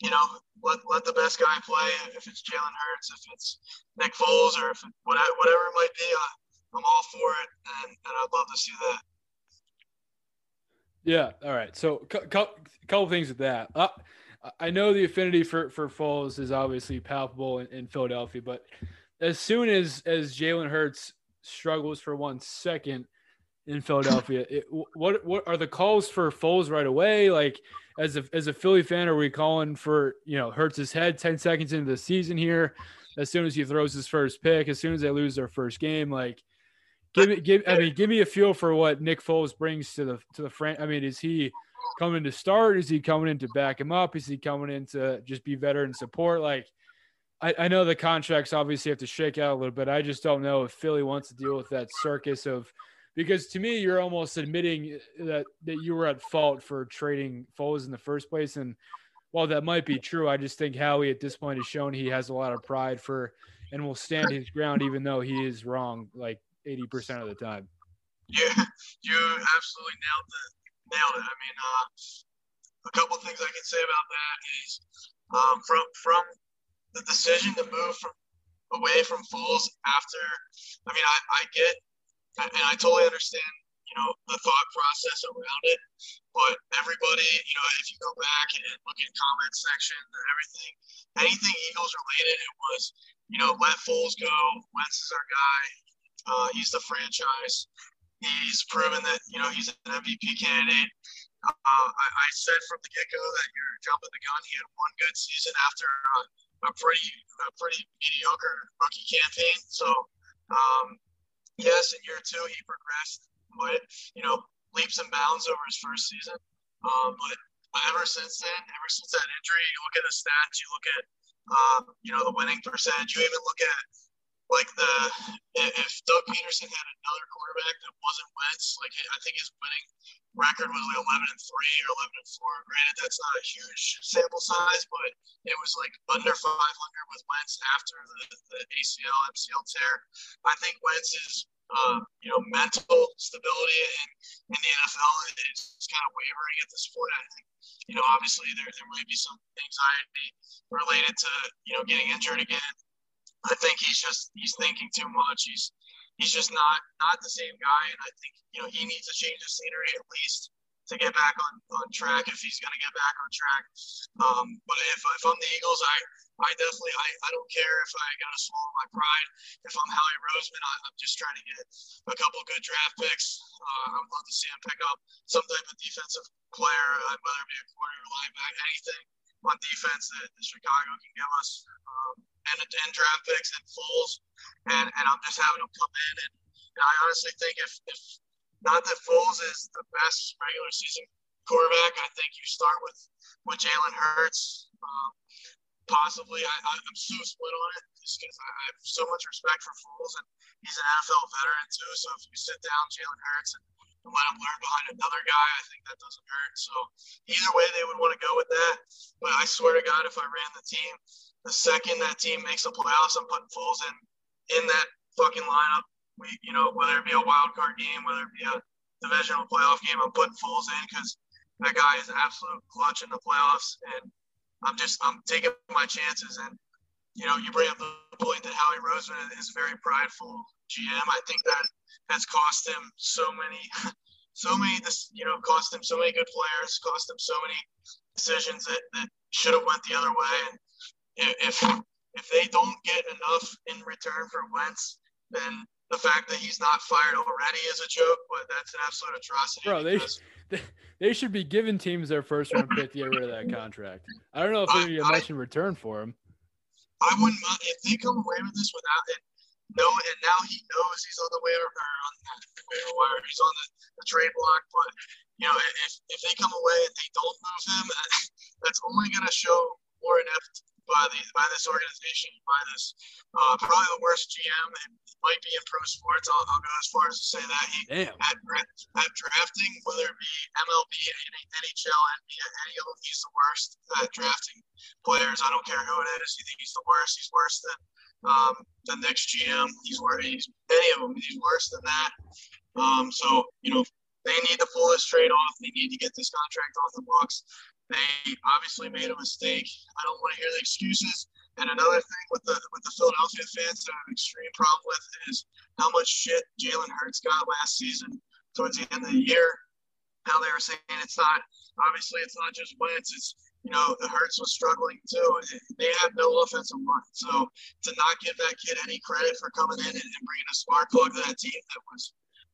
[0.00, 0.24] you know,
[0.62, 1.90] let, let the best guy play.
[2.16, 3.58] If it's Jalen Hurts, if it's
[3.98, 7.48] Nick Foles, or if it, whatever, whatever it might be, I, I'm all for it,
[7.82, 9.00] and, and I'd love to see that.
[11.04, 11.30] Yeah.
[11.44, 11.74] All right.
[11.76, 12.28] So, a
[12.86, 13.68] couple things with that.
[13.74, 13.88] Uh,
[14.60, 18.64] I know the affinity for for Foles is obviously palpable in, in Philadelphia, but
[19.20, 23.06] as soon as as Jalen Hurts struggles for one second
[23.68, 24.64] in Philadelphia, it,
[24.94, 27.30] what what are the calls for Foles right away?
[27.30, 27.60] Like,
[27.98, 31.18] as a as a Philly fan, are we calling for you know hurts his head
[31.18, 32.74] ten seconds into the season here?
[33.18, 35.80] As soon as he throws his first pick, as soon as they lose their first
[35.80, 36.42] game, like
[37.14, 40.04] give me give I mean give me a feel for what Nick Foles brings to
[40.04, 40.80] the to the front.
[40.80, 41.52] I mean, is he
[41.98, 42.78] coming to start?
[42.78, 44.16] Is he coming in to back him up?
[44.16, 46.40] Is he coming in to just be veteran support?
[46.40, 46.66] Like
[47.42, 49.88] I, I know the contracts obviously have to shake out a little bit.
[49.88, 52.72] I just don't know if Philly wants to deal with that circus of
[53.14, 57.84] because to me, you're almost admitting that that you were at fault for trading Foles
[57.84, 58.56] in the first place.
[58.56, 58.74] And
[59.30, 62.06] while that might be true, I just think Howie at this point has shown he
[62.06, 63.32] has a lot of pride for
[63.72, 67.68] and will stand his ground even though he is wrong like 80% of the time.
[68.28, 68.64] Yeah,
[69.02, 69.18] you
[69.56, 70.50] absolutely nailed it.
[70.92, 71.28] Nailed it.
[71.28, 71.84] I mean, uh,
[72.86, 74.80] a couple things I can say about that is
[75.34, 76.22] um, from from
[76.94, 78.12] the decision to move from
[78.74, 80.24] away from Foles after.
[80.86, 81.74] I mean, I, I get
[82.38, 83.52] and I totally understand,
[83.90, 85.80] you know, the thought process around it.
[86.30, 90.70] But everybody, you know, if you go back and look at comment section and everything,
[91.18, 92.82] anything Eagles related, it was,
[93.26, 94.30] you know, let Foles go.
[94.70, 95.62] Wentz is our guy.
[96.28, 97.66] Uh, he's the franchise.
[98.20, 100.90] He's proven that you know he's an MVP candidate.
[101.46, 104.40] Uh, I, I, said from the get go that you're jumping the gun.
[104.42, 107.14] He had one good season after a, a pretty
[107.46, 109.58] a pretty mediocre rookie campaign.
[109.70, 109.86] So
[110.50, 110.98] um,
[111.58, 113.28] yes, in year two he progressed,
[114.14, 114.42] you know
[114.74, 116.36] leaps and bounds over his first season.
[116.84, 117.36] Um, but
[117.90, 121.04] ever since then, ever since that injury, you look at the stats, you look at
[121.48, 123.82] um, you know the winning percentage, you even look at
[124.48, 124.92] like the
[125.58, 129.86] if Doug Pederson had another quarterback that wasn't Wentz, like I think his winning
[130.36, 132.52] record was like 11 and three or 11 and four.
[132.64, 135.10] Granted, that's not a huge sample size, but
[135.44, 136.48] it was like under 500
[137.12, 138.18] with Wentz after the,
[138.54, 139.92] the ACL MCL tear.
[140.48, 145.16] I think Wentz's uh, you know mental stability in, in the NFL
[145.52, 147.12] is kind of wavering at this point.
[147.12, 147.44] I think
[147.92, 150.28] you know obviously there there might be some anxiety
[150.72, 151.32] related to
[151.68, 152.72] you know getting injured again.
[153.46, 155.46] I think he's just he's thinking too much.
[155.46, 155.70] He's
[156.18, 159.14] he's just not not the same guy, and I think you know he needs to
[159.14, 160.50] change the scenery at least
[160.88, 163.64] to get back on, on track if he's going to get back on track.
[164.24, 165.96] Um, but if, if I'm the Eagles, I
[166.38, 169.28] I definitely I, I don't care if I got to swallow my pride.
[169.66, 171.58] If I'm Howie Roseman, I, am just trying to get
[172.10, 173.42] a couple good draft picks.
[173.58, 177.16] Uh, I would love to see him pick up some type of defensive player, uh,
[177.20, 179.04] whether it be a corner or linebacker, anything
[179.46, 181.62] on defense that, that Chicago can give us.
[181.86, 182.16] Um,
[182.54, 184.12] and, and draft picks and Foles,
[184.72, 186.14] and, and I'm just having them come in.
[186.24, 188.00] And, and I honestly think if, if
[188.64, 191.04] not that Foles is the best regular season
[191.44, 192.98] quarterback, I think you start with
[193.48, 194.68] with Jalen Hurts.
[194.80, 195.10] Um,
[195.88, 199.24] possibly, I, I, am so split on it just because I, I have so much
[199.24, 200.26] respect for Foles, and
[200.60, 201.92] he's an NFL veteran too.
[201.96, 203.64] So if you sit down Jalen Hurts and
[204.12, 206.52] let him learn behind another guy, I think that doesn't hurt.
[206.56, 206.74] So
[207.30, 208.76] either way, they would want to go with that.
[209.20, 210.92] But I swear to God, if I ran the team,
[211.44, 213.94] the second that team makes the playoffs, I'm putting Foles in
[214.58, 214.86] in that
[215.16, 215.86] fucking lineup.
[216.18, 218.58] We, you know, whether it be a wild card game, whether it be a
[219.02, 221.16] divisional playoff game, I'm putting Foles in because
[221.60, 224.10] that guy is absolute clutch in the playoffs, and
[224.64, 226.38] I'm just I'm taking my chances.
[226.42, 226.58] And
[227.18, 230.40] you know, you bring up the point that Howie Roseman is very prideful
[230.70, 231.02] GM.
[231.10, 231.64] I think that
[232.10, 233.58] has cost him so many,
[234.34, 234.78] so many.
[234.84, 237.58] This you know, cost him so many good players, cost him so many
[238.14, 240.38] decisions that that should have went the other way.
[241.18, 241.60] And if
[242.14, 245.00] if they don't get enough in return for Wentz,
[245.32, 248.18] then the fact that he's not fired already is a joke.
[248.30, 249.68] But that's an absolute atrocity.
[249.68, 250.60] Bro, they
[251.00, 254.04] they should be giving teams their first round pick to get rid of that contract.
[254.32, 256.14] I don't know if they're going to get much in return for him.
[257.02, 259.22] I wouldn't mind if they come away with this without it.
[259.76, 263.20] No, and now he knows he's on the waiver or on the waiver wire.
[263.22, 263.66] He's on the,
[264.00, 264.90] the trade block, but
[265.38, 267.86] you know, if, if they come away and they don't move him,
[268.64, 272.96] that's only going to show more inept by the by this organization, by this
[273.36, 274.68] uh, probably the worst GM.
[274.72, 276.26] It might be in pro sports.
[276.32, 278.16] I'll, I'll go as far as to say that he Damn.
[278.16, 278.36] at,
[278.96, 280.30] at drafting, whether it be
[280.64, 280.94] MLB,
[281.60, 283.68] NHL, NBA, any of them, he's the worst
[284.00, 284.60] at drafting
[285.04, 285.44] players.
[285.44, 286.36] I don't care who it is.
[286.40, 287.20] You think he's the worst?
[287.20, 287.78] He's worse than
[288.26, 288.54] um,
[288.88, 289.68] the next GM.
[289.84, 290.24] He's worse.
[290.24, 291.14] He's any of them.
[291.16, 292.10] He's worse than that.
[292.78, 293.84] Um, so you know
[294.28, 295.56] they need to pull this trade off.
[295.56, 297.48] They need to get this contract off the books.
[297.88, 299.64] They obviously made a mistake.
[299.96, 301.26] I don't want to hear the excuses.
[301.56, 304.84] And another thing with the with the Philadelphia fans that I have an extreme problem
[304.84, 305.48] with is
[305.80, 308.20] how much shit Jalen Hurts got last season
[308.54, 309.48] towards the end of the year.
[310.28, 311.40] How they were saying it's not
[311.82, 313.10] obviously it's not just Wentz.
[313.16, 315.40] It's you know the Hurts was struggling too.
[315.80, 319.80] They have no offensive line, so to not give that kid any credit for coming
[319.80, 322.12] in and, and bringing a spark plug to that team that was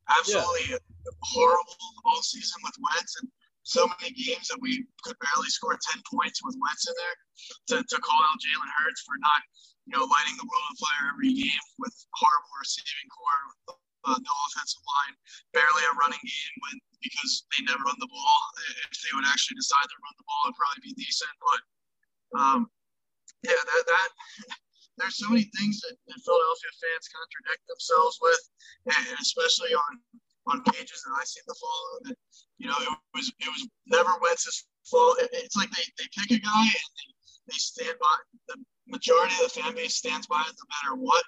[0.09, 0.81] absolutely yeah.
[1.21, 3.29] horrible all season with Wentz and
[3.65, 7.17] so many games that we could barely score 10 points with Wentz in there
[7.73, 9.41] to, to call out Jalen Hurts for not,
[9.89, 13.73] you know, lighting the world on fire every game with horrible receiving core,
[14.05, 15.15] uh, no offensive line,
[15.57, 18.41] barely a running game when because they never run the ball.
[18.89, 21.33] If they would actually decide to run the ball, it'd probably be decent.
[21.41, 21.61] But
[22.37, 22.59] um,
[23.41, 24.09] yeah, that, that
[24.97, 28.41] there's so many things that, that Philadelphia fans contradict themselves with,
[28.95, 29.93] and especially on
[30.45, 32.17] on pages that I seem to follow that
[32.61, 35.17] you know it was it was never Wentz's fault.
[35.19, 37.09] It, it's like they, they pick a guy and they,
[37.49, 38.15] they stand by
[38.53, 41.25] the majority of the fan base stands by it no matter what.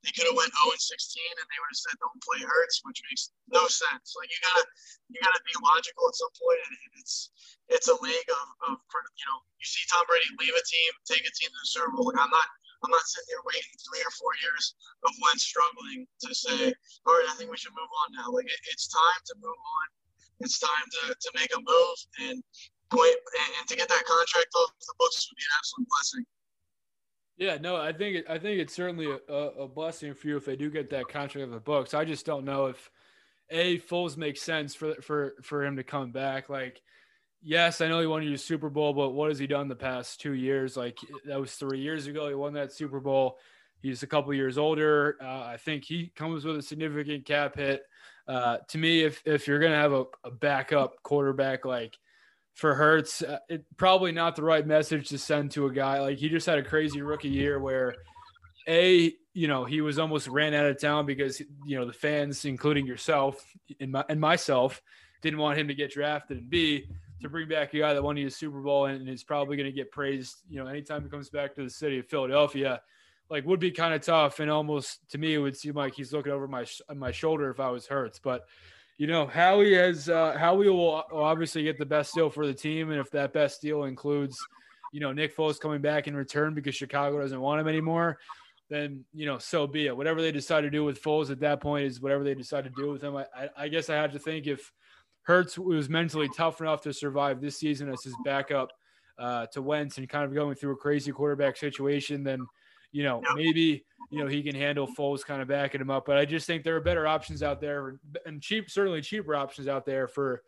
[0.00, 2.80] They could have went 0 and 16 and they would have said don't play Hurts,
[2.88, 4.16] which makes no sense.
[4.16, 4.64] Like you gotta
[5.12, 7.30] you gotta be logical at some point, and it's
[7.68, 11.26] it's a league of, of you know you see Tom Brady leave a team, take
[11.26, 12.08] a team to the Super Bowl.
[12.08, 12.48] Like I'm not
[12.82, 14.74] I'm not sitting here waiting three or four years
[15.04, 16.72] of Wentz struggling to say,
[17.04, 18.32] all right, I think we should move on now.
[18.32, 19.86] Like it, it's time to move on.
[20.40, 22.42] It's time to, to make a move and
[22.90, 26.24] point and, and to get that contract off the books would be an absolute blessing.
[27.36, 30.56] Yeah, no, I think I think it's certainly a, a blessing for you if they
[30.56, 31.94] do get that contract of the books.
[31.94, 32.90] I just don't know if
[33.50, 36.50] a Foles makes sense for for for him to come back.
[36.50, 36.82] Like
[37.42, 40.20] yes, I know he won your Super Bowl, but what has he done the past
[40.20, 40.76] two years?
[40.76, 42.28] Like that was three years ago.
[42.28, 43.38] He won that Super Bowl.
[43.80, 45.16] He's a couple years older.
[45.22, 47.82] Uh, I think he comes with a significant cap hit.
[48.28, 51.98] Uh, to me, if if you're gonna have a, a backup quarterback like
[52.54, 56.18] for Hurts, uh, it probably not the right message to send to a guy like
[56.18, 57.94] he just had a crazy rookie year where
[58.68, 62.44] a you know he was almost ran out of town because you know the fans,
[62.44, 63.42] including yourself
[63.80, 64.82] and, my, and myself,
[65.22, 66.86] didn't want him to get drafted, and b
[67.22, 69.68] to bring back a guy that won you a Super Bowl and is probably going
[69.68, 72.80] to get praised, you know, anytime he comes back to the city of Philadelphia,
[73.28, 74.40] like would be kind of tough.
[74.40, 77.60] And almost to me, it would seem like he's looking over my my shoulder if
[77.60, 78.18] I was Hurts.
[78.18, 78.42] But
[78.98, 82.90] you know, Howie has uh, Howie will obviously get the best deal for the team,
[82.90, 84.36] and if that best deal includes,
[84.92, 88.18] you know, Nick Foles coming back in return because Chicago doesn't want him anymore,
[88.68, 89.96] then you know, so be it.
[89.96, 92.70] Whatever they decide to do with Foles at that point is whatever they decide to
[92.70, 93.16] do with him.
[93.16, 94.70] I, I, I guess I have to think if
[95.22, 98.70] Hurts was mentally tough enough to survive this season as his backup
[99.18, 102.40] uh, to Wentz and kind of going through a crazy quarterback situation, then
[102.92, 106.06] you know maybe you know he can handle Foles kind of backing him up.
[106.06, 109.68] But I just think there are better options out there and cheap, certainly cheaper options
[109.68, 110.42] out there for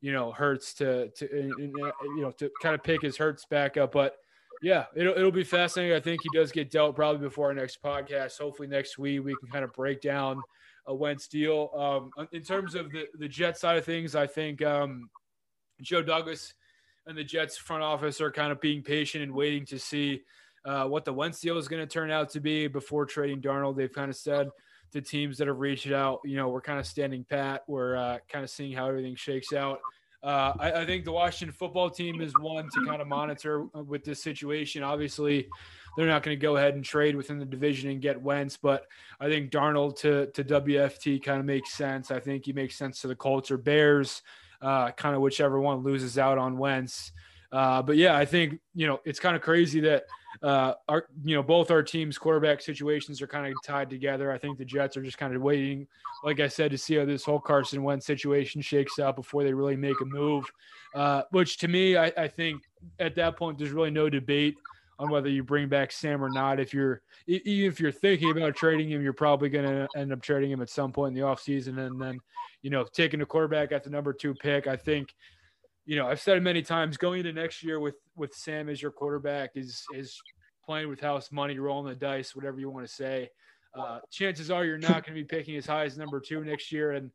[0.00, 3.92] you know Hurts to to you know to kind of pick his Hurts back up.
[3.92, 4.16] But
[4.62, 5.96] yeah, it'll it'll be fascinating.
[5.96, 8.38] I think he does get dealt probably before our next podcast.
[8.38, 10.42] Hopefully next week we can kind of break down
[10.86, 11.70] a Wentz deal.
[12.16, 15.10] Um, in terms of the, the Jet side of things, I think um,
[15.80, 16.54] Joe Douglas
[17.06, 20.22] and the Jets front office are kind of being patient and waiting to see
[20.64, 23.76] uh, what the Wentz deal is going to turn out to be before trading Darnold.
[23.76, 24.50] They've kind of said
[24.92, 27.62] to teams that have reached out, you know, we're kind of standing pat.
[27.66, 29.80] We're uh, kind of seeing how everything shakes out.
[30.22, 34.04] Uh, I, I, think the Washington football team is one to kind of monitor with
[34.04, 34.82] this situation.
[34.82, 35.48] Obviously,
[35.96, 38.56] they're not going to go ahead and trade within the division and get Wentz.
[38.56, 38.86] But
[39.20, 42.10] I think Darnold to to WFT kind of makes sense.
[42.10, 44.22] I think he makes sense to the Colts or Bears,
[44.62, 47.12] uh, kind of whichever one loses out on Wentz.
[47.52, 50.04] Uh, but yeah, I think you know it's kind of crazy that
[50.42, 54.30] uh, our you know both our teams' quarterback situations are kind of tied together.
[54.30, 55.86] I think the Jets are just kind of waiting,
[56.22, 59.52] like I said, to see how this whole Carson Wentz situation shakes out before they
[59.52, 60.50] really make a move.
[60.94, 62.62] Uh, which to me, I, I think
[62.98, 64.56] at that point there's really no debate
[65.00, 66.60] on whether you bring back Sam or not.
[66.60, 70.50] If you're if you're thinking about trading him, you're probably going to end up trading
[70.50, 71.78] him at some point in the offseason.
[71.78, 72.20] And then,
[72.62, 75.14] you know, taking a quarterback at the number two pick, I think,
[75.86, 76.98] you know, I've said it many times.
[76.98, 80.20] Going into next year with with Sam as your quarterback is is
[80.64, 83.30] playing with house money, rolling the dice, whatever you want to say.
[83.74, 86.70] Uh, chances are you're not going to be picking as high as number two next
[86.70, 87.10] year, and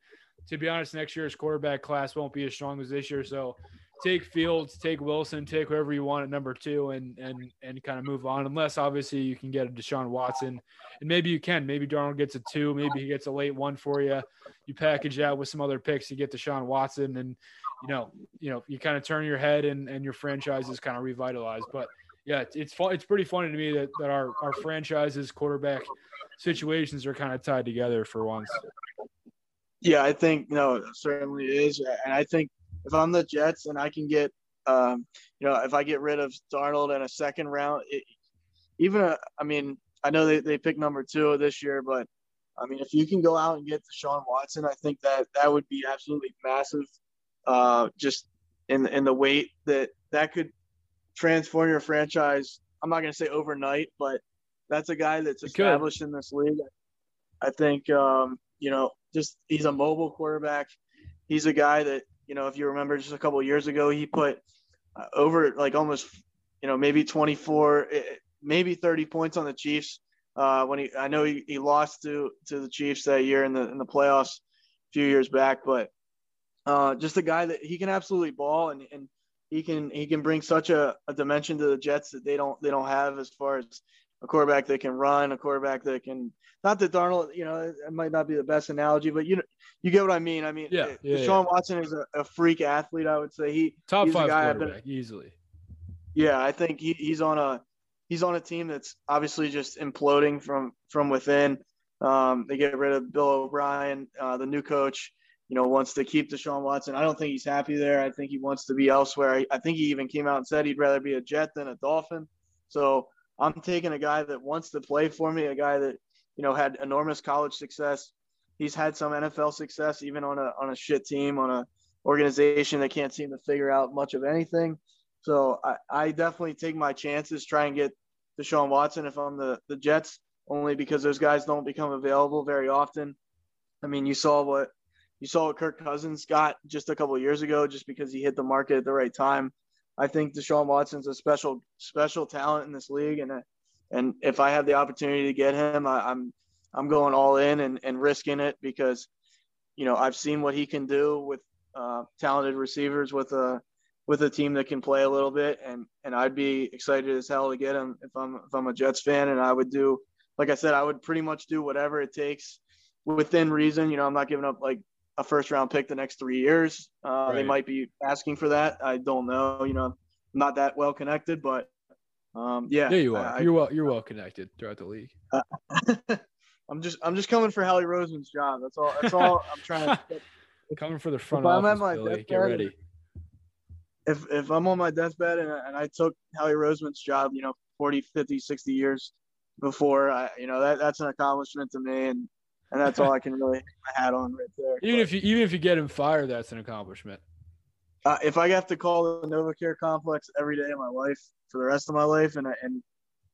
[0.48, 3.24] to be honest, next year's quarterback class won't be as strong as this year.
[3.24, 3.56] So
[4.04, 8.00] take Fields, take Wilson, take whoever you want at number two, and and and kind
[8.00, 8.46] of move on.
[8.46, 10.62] Unless obviously you can get a Deshaun Watson,
[11.02, 11.66] and maybe you can.
[11.66, 12.74] Maybe Darnold gets a two.
[12.74, 14.22] Maybe he gets a late one for you.
[14.66, 17.36] You package that with some other picks, you get Deshaun Watson, and
[17.84, 20.80] you know, you know, you kind of turn your head, and and your franchise is
[20.80, 21.66] kind of revitalized.
[21.72, 21.88] But
[22.26, 22.94] yeah, it's, it's fun.
[22.94, 25.84] It's pretty funny to me that that our our franchises quarterback
[26.38, 28.50] situations are kind of tied together for once.
[29.82, 32.50] Yeah, I think no, certainly is, and I think
[32.86, 34.32] if I'm the Jets and I can get,
[34.68, 35.06] um,
[35.40, 38.04] you know, if I get rid of Darnold in a second round, it,
[38.80, 42.08] even a, I mean, I know they, they picked number two this year, but
[42.58, 45.52] I mean, if you can go out and get Deshaun Watson, I think that that
[45.52, 46.86] would be absolutely massive.
[47.46, 48.28] Uh, just
[48.70, 50.50] in in the weight that that could
[51.16, 52.60] transform your franchise.
[52.82, 54.22] I'm not going to say overnight, but
[54.70, 56.58] that's a guy that's established in this league.
[57.42, 60.68] I think, um, you know, just he's a mobile quarterback.
[61.28, 64.06] He's a guy that you know, if you remember just a couple years ago, he
[64.06, 64.40] put
[64.96, 66.08] uh, over like almost,
[66.62, 68.02] you know, maybe 24, eh,
[68.42, 70.00] maybe 30 points on the Chiefs.
[70.36, 73.54] Uh, when he, I know he, he lost to to the Chiefs that year in
[73.54, 75.90] the in the playoffs a few years back, but
[76.66, 79.08] uh, just a guy that he can absolutely ball and, and
[79.50, 82.62] he can he can bring such a, a dimension to the Jets that they don't
[82.62, 83.82] they don't have as far as
[84.22, 86.32] a quarterback that can run, a quarterback that can
[86.64, 89.44] not that Darnold, you know, it might not be the best analogy, but you know,
[89.86, 90.46] you get what I mean.
[90.46, 91.52] I mean, yeah, yeah Deshaun yeah.
[91.52, 93.06] Watson is a, a, freak athlete.
[93.06, 95.32] I would say he top he's five guy quarterback been, easily.
[96.16, 97.62] Yeah, I think he, he's on a
[98.10, 101.60] he's on a team that's obviously just imploding from from within.
[102.02, 105.14] Um, they get rid of Bill O'Brien, uh, the new coach.
[105.50, 106.96] You know, wants to keep Deshaun Watson.
[106.96, 108.02] I don't think he's happy there.
[108.02, 109.36] I think he wants to be elsewhere.
[109.36, 111.68] I, I think he even came out and said he'd rather be a Jet than
[111.68, 112.28] a Dolphin.
[112.70, 113.08] So
[113.38, 115.98] I'm taking a guy that wants to play for me, a guy that
[116.38, 118.14] you know had enormous college success,
[118.58, 121.66] he's had some NFL success even on a on a shit team on a
[122.06, 124.78] organization that can't seem to figure out much of anything.
[125.22, 127.92] So I, I definitely take my chances, try and get
[128.40, 132.70] Deshaun Watson if I'm the the Jets, only because those guys don't become available very
[132.70, 133.16] often.
[133.84, 134.70] I mean, you saw what
[135.20, 138.36] you saw what Kirk Cousins got just a couple years ago, just because he hit
[138.36, 139.52] the market at the right time.
[139.98, 143.32] I think Deshaun Watson's a special special talent in this league, and
[143.92, 146.34] and if I have the opportunity to get him, I, I'm
[146.74, 149.08] I'm going all in and, and risking it because,
[149.76, 151.40] you know, I've seen what he can do with
[151.76, 153.62] uh, talented receivers with a
[154.08, 157.28] with a team that can play a little bit, and and I'd be excited as
[157.28, 160.00] hell to get him if I'm if I'm a Jets fan, and I would do,
[160.38, 162.60] like I said, I would pretty much do whatever it takes
[163.06, 163.90] within reason.
[163.90, 164.80] You know, I'm not giving up like
[165.18, 166.90] a first round pick the next three years.
[167.04, 167.36] Uh, right.
[167.36, 168.78] They might be asking for that.
[168.84, 169.64] I don't know.
[169.64, 169.96] You know, I'm
[170.34, 171.70] not that well connected, but
[172.36, 173.26] um, yeah, yeah, you are.
[173.26, 173.70] I, you're well.
[173.72, 175.10] You're well connected throughout the league.
[175.32, 175.42] Uh,
[176.70, 178.62] I'm just I'm just coming for Howie Roseman's job.
[178.62, 178.94] That's all.
[179.02, 180.00] That's all I'm trying to.
[180.10, 180.22] Get.
[180.78, 182.26] coming for the front office, I'm at my Billy.
[182.28, 182.72] Get ready.
[184.08, 187.54] If if I'm on my deathbed and, and I took Howie Roseman's job, you know,
[187.78, 189.14] 40, 50, 60 years
[189.60, 192.28] before, I, you know, that that's an accomplishment to me, and
[192.72, 194.78] and that's all I can really hang my hat on right there.
[194.82, 197.20] Even but, if you even if you get him fired, that's an accomplishment.
[198.06, 201.60] Uh, if I have to call the NovaCare complex every day of my life for
[201.60, 202.82] the rest of my life, and and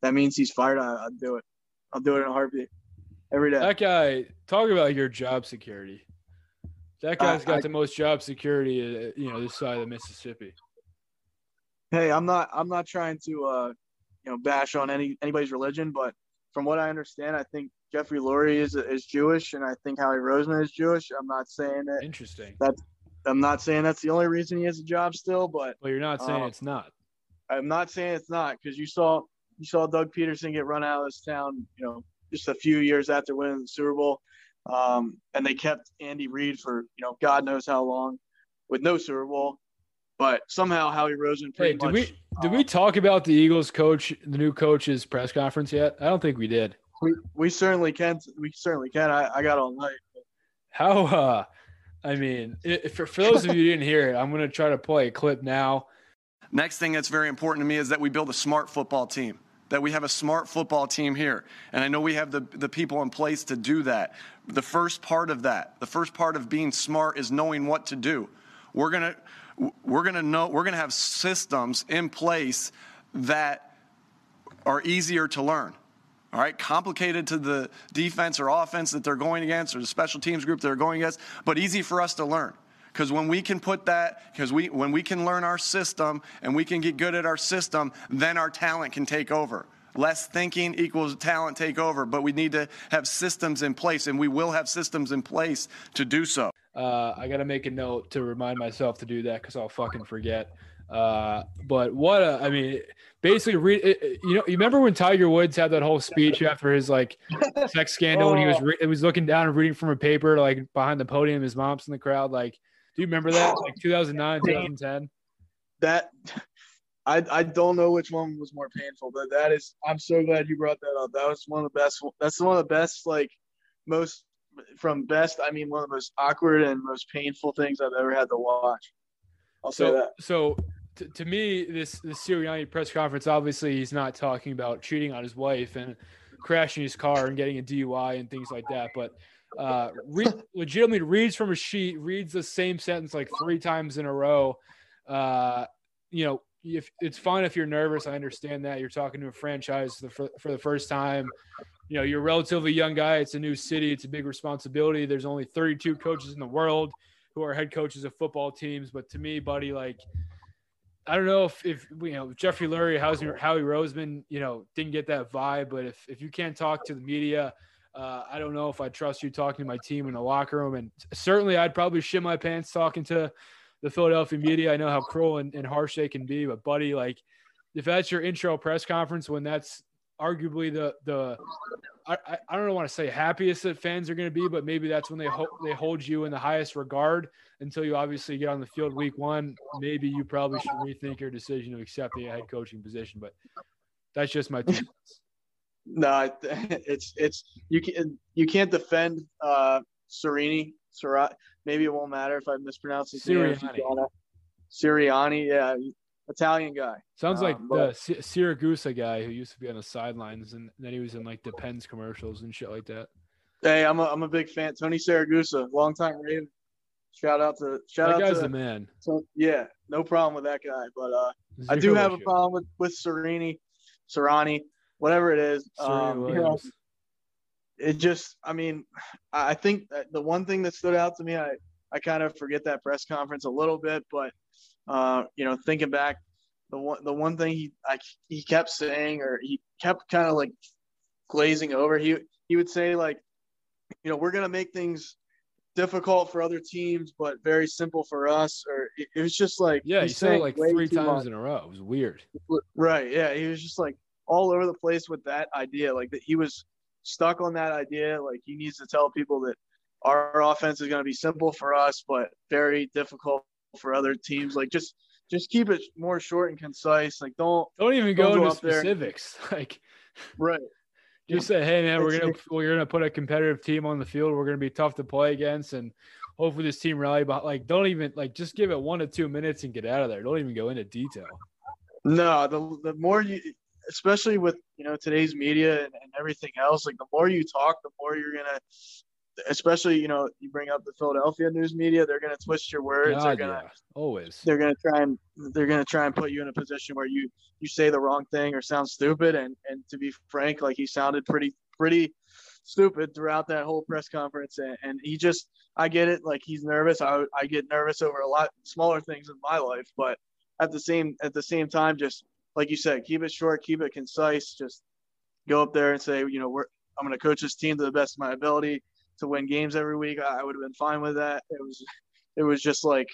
[0.02, 1.46] that means he's fired, I, I'd do it.
[1.94, 2.70] I'll do it in a heartbeat
[3.34, 3.60] every day.
[3.60, 6.02] That guy, talk about your job security.
[7.02, 9.82] That guy's uh, got I, the most job security, uh, you know, this side of
[9.82, 10.54] the Mississippi.
[11.90, 13.74] Hey, I'm not, I'm not trying to, uh,
[14.24, 16.14] you know, bash on any anybody's religion, but
[16.54, 20.18] from what I understand, I think Jeffrey Lurie is is Jewish, and I think Howie
[20.18, 21.10] Roseman is Jewish.
[21.18, 22.02] I'm not saying that.
[22.04, 22.56] Interesting.
[22.60, 22.76] That
[23.26, 25.76] I'm not saying that's the only reason he has a job still, but.
[25.82, 26.92] Well, you're not saying um, it's not.
[27.50, 29.22] I'm not saying it's not because you saw
[29.58, 32.80] you saw Doug Pederson get run out of this town, you know, just a few
[32.80, 34.22] years after winning the Super Bowl.
[34.72, 38.18] Um, and they kept Andy Reid for, you know, God knows how long
[38.70, 39.58] with no Super Bowl.
[40.20, 41.94] But somehow Howie Roseman pretty hey, did much.
[41.94, 45.96] We, did we um, talk about the Eagles coach, the new coach's press conference yet?
[46.00, 46.76] I don't think we did.
[47.02, 48.20] We, we certainly can.
[48.40, 49.10] We certainly can.
[49.10, 49.96] I, I got all night.
[50.70, 51.44] How, uh,
[52.04, 54.48] I mean, if, for, for those of you who didn't hear it, I'm going to
[54.48, 55.88] try to play a clip now.
[56.52, 59.40] Next thing that's very important to me is that we build a smart football team
[59.72, 61.45] that we have a smart football team here.
[61.72, 64.13] And I know we have the, the people in place to do that.
[64.47, 67.95] The first part of that, the first part of being smart is knowing what to
[67.95, 68.30] do.
[68.74, 69.15] We're going to
[69.84, 72.72] we're going to know we're going to have systems in place
[73.13, 73.76] that
[74.65, 75.74] are easier to learn.
[76.34, 80.19] All right, complicated to the defense or offense that they're going against or the special
[80.19, 82.53] teams group they're going against, but easy for us to learn.
[82.92, 86.56] Because when we can put that, because we when we can learn our system and
[86.56, 89.66] we can get good at our system, then our talent can take over.
[89.96, 94.18] Less thinking equals talent take over, but we need to have systems in place, and
[94.18, 96.52] we will have systems in place to do so.
[96.74, 99.70] Uh, I got to make a note to remind myself to do that because I'll
[99.70, 100.56] fucking forget.
[100.89, 102.82] Uh, but what a, I mean,
[103.22, 106.74] basically, re- it, you know, you remember when Tiger Woods had that whole speech after
[106.74, 107.18] his like
[107.68, 110.38] sex scandal when he was re- he was looking down and reading from a paper
[110.38, 112.32] like behind the podium, his mom's in the crowd.
[112.32, 112.60] Like,
[112.96, 113.56] do you remember that?
[113.60, 115.10] Like 2009, 2010.
[115.80, 116.10] That
[117.06, 120.48] I I don't know which one was more painful, but that is I'm so glad
[120.48, 121.12] you brought that up.
[121.14, 122.04] That was one of the best.
[122.20, 123.30] That's one of the best like
[123.88, 124.24] most
[124.78, 125.39] from best.
[125.42, 128.38] I mean, one of the most awkward and most painful things I've ever had to
[128.38, 128.94] watch.
[129.64, 130.10] I'll so, say that.
[130.20, 130.58] So
[130.96, 135.24] to, to me, this this Sirianni press conference, obviously, he's not talking about cheating on
[135.24, 135.96] his wife and
[136.39, 138.92] crashing his car and getting a DUI and things like that.
[138.94, 139.14] But
[139.58, 140.26] uh, re-
[140.56, 144.58] legitimately reads from a sheet, reads the same sentence like three times in a row.
[145.08, 145.66] Uh,
[146.10, 149.32] you know, if it's fine if you're nervous, I understand that you're talking to a
[149.32, 151.28] franchise for, for the first time.
[151.89, 153.18] You know, you're a relatively young guy.
[153.18, 153.91] It's a new city.
[153.91, 155.06] It's a big responsibility.
[155.06, 156.91] There's only 32 coaches in the world
[157.36, 158.91] who are head coaches of football teams.
[158.91, 159.99] But to me, buddy, like
[161.08, 164.91] I don't know if, if you know Jeffrey Lurie, Howie, Howie Roseman, you know, didn't
[164.91, 165.70] get that vibe.
[165.70, 167.54] But if if you can't talk to the media,
[167.94, 170.58] uh, I don't know if I trust you talking to my team in the locker
[170.58, 170.76] room.
[170.76, 173.32] And certainly, I'd probably shit my pants talking to
[173.82, 174.74] the Philadelphia media.
[174.74, 177.22] I know how cruel and, and harsh they can be, but buddy, like
[177.76, 179.84] if that's your intro press conference when that's
[180.20, 181.38] arguably the the
[182.08, 184.88] I, I don't want to say happiest that fans are going to be, but maybe
[184.88, 187.30] that's when they ho- they hold you in the highest regard
[187.60, 189.56] until you obviously get on the field week one.
[189.80, 193.34] Maybe you probably should rethink your decision to accept the head coaching position, but
[194.16, 194.86] that's just my two.
[195.86, 200.74] No, it's it's you can you can't defend uh Serini.
[200.94, 201.36] Surat.
[201.66, 203.62] Maybe it won't matter if I mispronounce his Sirianni.
[203.64, 204.06] name.
[204.70, 205.76] Sirianni, yeah,
[206.28, 206.96] Italian guy.
[207.16, 210.54] Sounds like Um, the but- Sy- Siragusa guy who used to be on the sidelines,
[210.54, 213.08] and then he was in like Depends commercials and shit like that.
[213.62, 214.74] Hey, I'm a I'm a big fan.
[214.76, 216.48] Tony Siragusa, longtime Raven.
[217.14, 218.88] Shout out to shout That out guy's to the man.
[219.00, 220.86] So, yeah, no problem with that guy.
[220.96, 221.32] But uh,
[221.70, 223.60] I do have a problem with with Serini,
[224.10, 224.62] Serrani,
[225.02, 225.68] whatever it is.
[225.80, 226.60] Um, you know,
[227.80, 228.86] it just, I mean,
[229.34, 231.54] I think that the one thing that stood out to me, I
[231.91, 234.32] I kind of forget that press conference a little bit, but
[234.88, 236.18] uh, you know, thinking back,
[236.70, 237.97] the one the one thing he I,
[238.28, 240.52] he kept saying, or he kept kind of like
[241.30, 241.97] glazing over.
[241.97, 243.18] He he would say like,
[244.04, 245.18] you know, we're gonna make things
[245.76, 248.64] difficult for other teams, but very simple for us.
[248.70, 251.26] Or it, it was just like Yeah, he said it like three times much.
[251.26, 251.64] in a row.
[251.66, 252.22] It was weird.
[252.76, 253.12] Right.
[253.12, 253.34] Yeah.
[253.34, 253.97] He was just like
[254.32, 255.94] all over the place with that idea.
[255.94, 256.64] Like that he was
[257.04, 258.22] stuck on that idea.
[258.24, 259.56] Like he needs to tell people that
[260.04, 263.44] our offense is going to be simple for us, but very difficult
[263.78, 264.56] for other teams.
[264.56, 264.96] Like just
[265.30, 267.22] just keep it more short and concise.
[267.22, 268.80] Like don't Don't even Don't go go into up there.
[268.80, 269.38] specifics.
[269.52, 269.80] Like
[270.38, 270.60] right.
[271.30, 274.32] just say, hey man, we're gonna we're gonna put a competitive team on the field.
[274.34, 275.92] We're gonna be tough to play against, and
[276.40, 277.26] hopefully this team rally.
[277.26, 280.04] But like, don't even like just give it one to two minutes and get out
[280.04, 280.24] of there.
[280.24, 281.28] Don't even go into detail.
[282.06, 283.42] No, the the more you,
[283.92, 287.78] especially with you know today's media and, and everything else, like the more you talk,
[287.84, 288.60] the more you're gonna.
[289.50, 293.24] Especially, you know, you bring up the Philadelphia news media, they're gonna twist your words.
[293.24, 294.42] they're gonna yeah, always.
[294.44, 295.18] they're gonna try and
[295.54, 297.30] they're gonna try and put you in a position where you
[297.60, 299.36] you say the wrong thing or sound stupid.
[299.36, 302.14] And and to be frank, like he sounded pretty pretty
[302.64, 304.58] stupid throughout that whole press conference.
[304.58, 307.02] And, and he just I get it, like he's nervous.
[307.02, 310.18] I I get nervous over a lot smaller things in my life, but
[310.60, 312.26] at the same at the same time, just
[312.56, 314.54] like you said, keep it short, keep it concise.
[314.54, 314.84] Just
[315.47, 316.66] go up there and say, you know, we're
[316.99, 318.84] I'm gonna coach this team to the best of my ability
[319.20, 320.20] to win games every week.
[320.20, 321.43] I, would have been fine with that.
[321.49, 321.84] It was
[322.36, 323.08] it was just like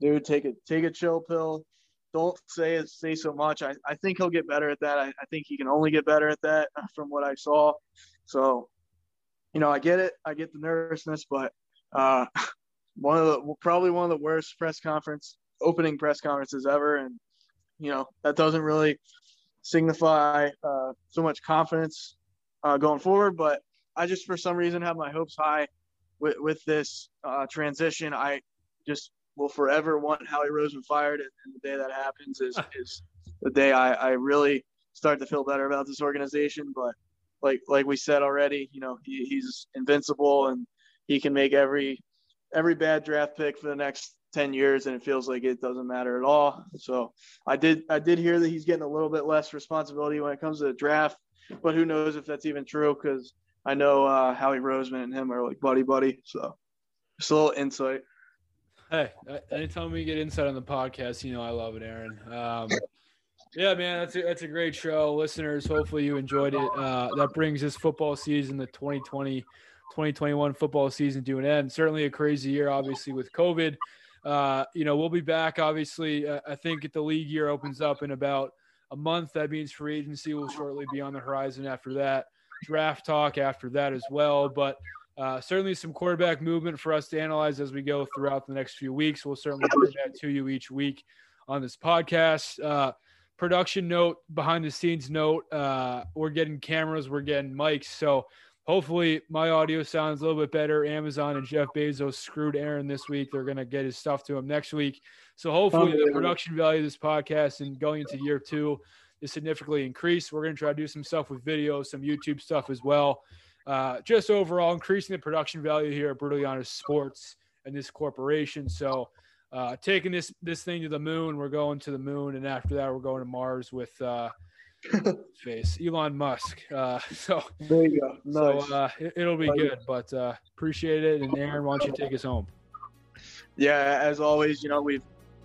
[0.00, 1.64] dude, take a take a chill pill.
[2.12, 3.62] Don't say it, say so much.
[3.62, 4.98] I, I think he'll get better at that.
[4.98, 7.72] I, I think he can only get better at that from what I saw.
[8.26, 8.68] So,
[9.54, 10.12] you know, I get it.
[10.24, 11.52] I get the nervousness, but
[11.94, 12.26] uh,
[12.96, 17.18] one of the probably one of the worst press conference opening press conferences ever, and
[17.78, 18.98] you know that doesn't really
[19.62, 22.16] signify uh, so much confidence
[22.64, 23.36] uh, going forward.
[23.36, 23.62] But
[23.96, 25.68] I just for some reason have my hopes high
[26.20, 28.14] with with this uh, transition.
[28.14, 28.40] I
[28.86, 33.02] just will forever want Howie Roseman fired, and, and the day that happens is is
[33.42, 36.72] the day I, I really start to feel better about this organization.
[36.74, 36.94] But
[37.42, 40.66] like like we said already, you know, he, he's invincible and
[41.06, 42.02] he can make every
[42.54, 45.86] every bad draft pick for the next 10 years and it feels like it doesn't
[45.86, 46.64] matter at all.
[46.76, 47.12] So
[47.46, 50.40] I did I did hear that he's getting a little bit less responsibility when it
[50.40, 51.16] comes to the draft,
[51.62, 55.32] but who knows if that's even true because I know uh, Howie Roseman and him
[55.32, 56.22] are like buddy buddy.
[56.24, 56.56] So
[57.18, 58.02] just a little insight.
[58.90, 59.10] Hey,
[59.50, 62.18] anytime we get insight on the podcast, you know I love it, Aaron.
[62.30, 62.68] Um,
[63.54, 65.66] yeah, man, that's a, that's a great show, listeners.
[65.66, 66.70] Hopefully you enjoyed it.
[66.76, 69.44] Uh, that brings this football season, the 2020
[69.92, 71.70] 2021 football season to an end.
[71.70, 73.76] Certainly a crazy year, obviously with COVID.
[74.24, 75.58] Uh, you know, we'll be back.
[75.58, 78.52] Obviously, uh, I think if the league year opens up in about
[78.90, 81.66] a month, that means free agency will shortly be on the horizon.
[81.66, 82.26] After that,
[82.64, 84.48] draft talk after that as well.
[84.48, 84.76] But
[85.18, 88.76] uh, certainly some quarterback movement for us to analyze as we go throughout the next
[88.76, 89.26] few weeks.
[89.26, 91.04] We'll certainly bring that to you each week
[91.48, 92.62] on this podcast.
[92.62, 92.92] Uh,
[93.36, 97.86] production note, behind the scenes note, uh, we're getting cameras, we're getting mics.
[97.86, 98.26] So
[98.64, 100.84] hopefully my audio sounds a little bit better.
[100.84, 103.30] Amazon and Jeff Bezos screwed Aaron this week.
[103.32, 105.02] They're going to get his stuff to him next week.
[105.36, 108.80] So hopefully the production value of this podcast and going into year two
[109.20, 110.32] is significantly increased.
[110.32, 113.22] We're going to try to do some stuff with video, some YouTube stuff as well.
[113.66, 118.68] Uh, just overall increasing the production value here at Brutally Honest Sports and this corporation.
[118.68, 119.08] So
[119.52, 122.74] uh, taking this this thing to the moon, we're going to the moon, and after
[122.74, 124.30] that, we're going to Mars with uh,
[125.36, 126.60] face Elon Musk.
[126.74, 128.18] Uh, so there you go.
[128.24, 128.66] Nice.
[128.68, 131.22] So uh, it, will be good, but uh, appreciate it.
[131.22, 132.46] And Aaron, why don't you take us home?
[133.56, 135.02] Yeah, as always, you know we've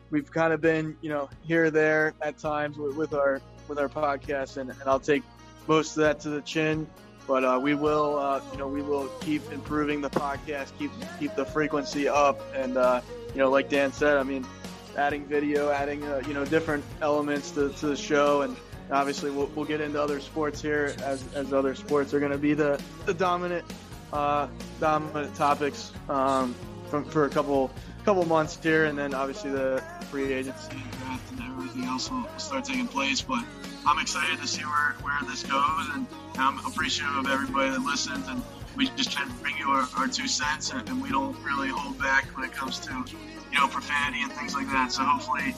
[0.10, 3.80] we've kind of been you know here or there at times with, with our with
[3.80, 5.24] our podcast, and, and I'll take
[5.68, 6.88] most of that to the chin.
[7.28, 11.36] But uh, we will, uh, you know, we will keep improving the podcast, keep keep
[11.36, 13.02] the frequency up, and uh,
[13.34, 14.48] you know, like Dan said, I mean,
[14.96, 18.56] adding video, adding uh, you know different elements to, to the show, and
[18.92, 22.38] obviously we'll, we'll get into other sports here as, as other sports are going to
[22.38, 23.66] be the the dominant
[24.14, 24.48] uh,
[24.80, 26.56] dominant topics um,
[26.90, 27.72] from, for a couple
[28.08, 32.64] couple months here, and then obviously the free agency draft and everything else will start
[32.64, 33.22] taking place.
[33.22, 33.44] But
[33.86, 36.08] I'm excited to see where, where this goes, and
[36.38, 38.26] I'm appreciative of everybody that listens.
[38.30, 38.42] And
[38.78, 41.68] we just try to bring you our, our two cents, and, and, we don't really
[41.68, 44.92] hold back when it comes to you know profanity and things like that.
[44.94, 45.54] So hopefully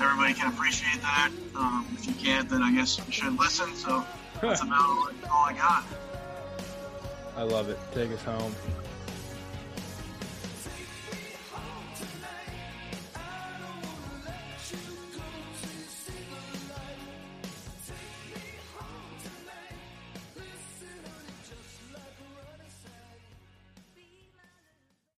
[0.00, 1.30] everybody can appreciate that.
[1.54, 3.74] Um, if you can't, then I guess you should listen.
[3.74, 4.04] So
[4.40, 5.84] that's about all, all I got.
[7.36, 7.78] I love it.
[7.92, 8.54] Take us home.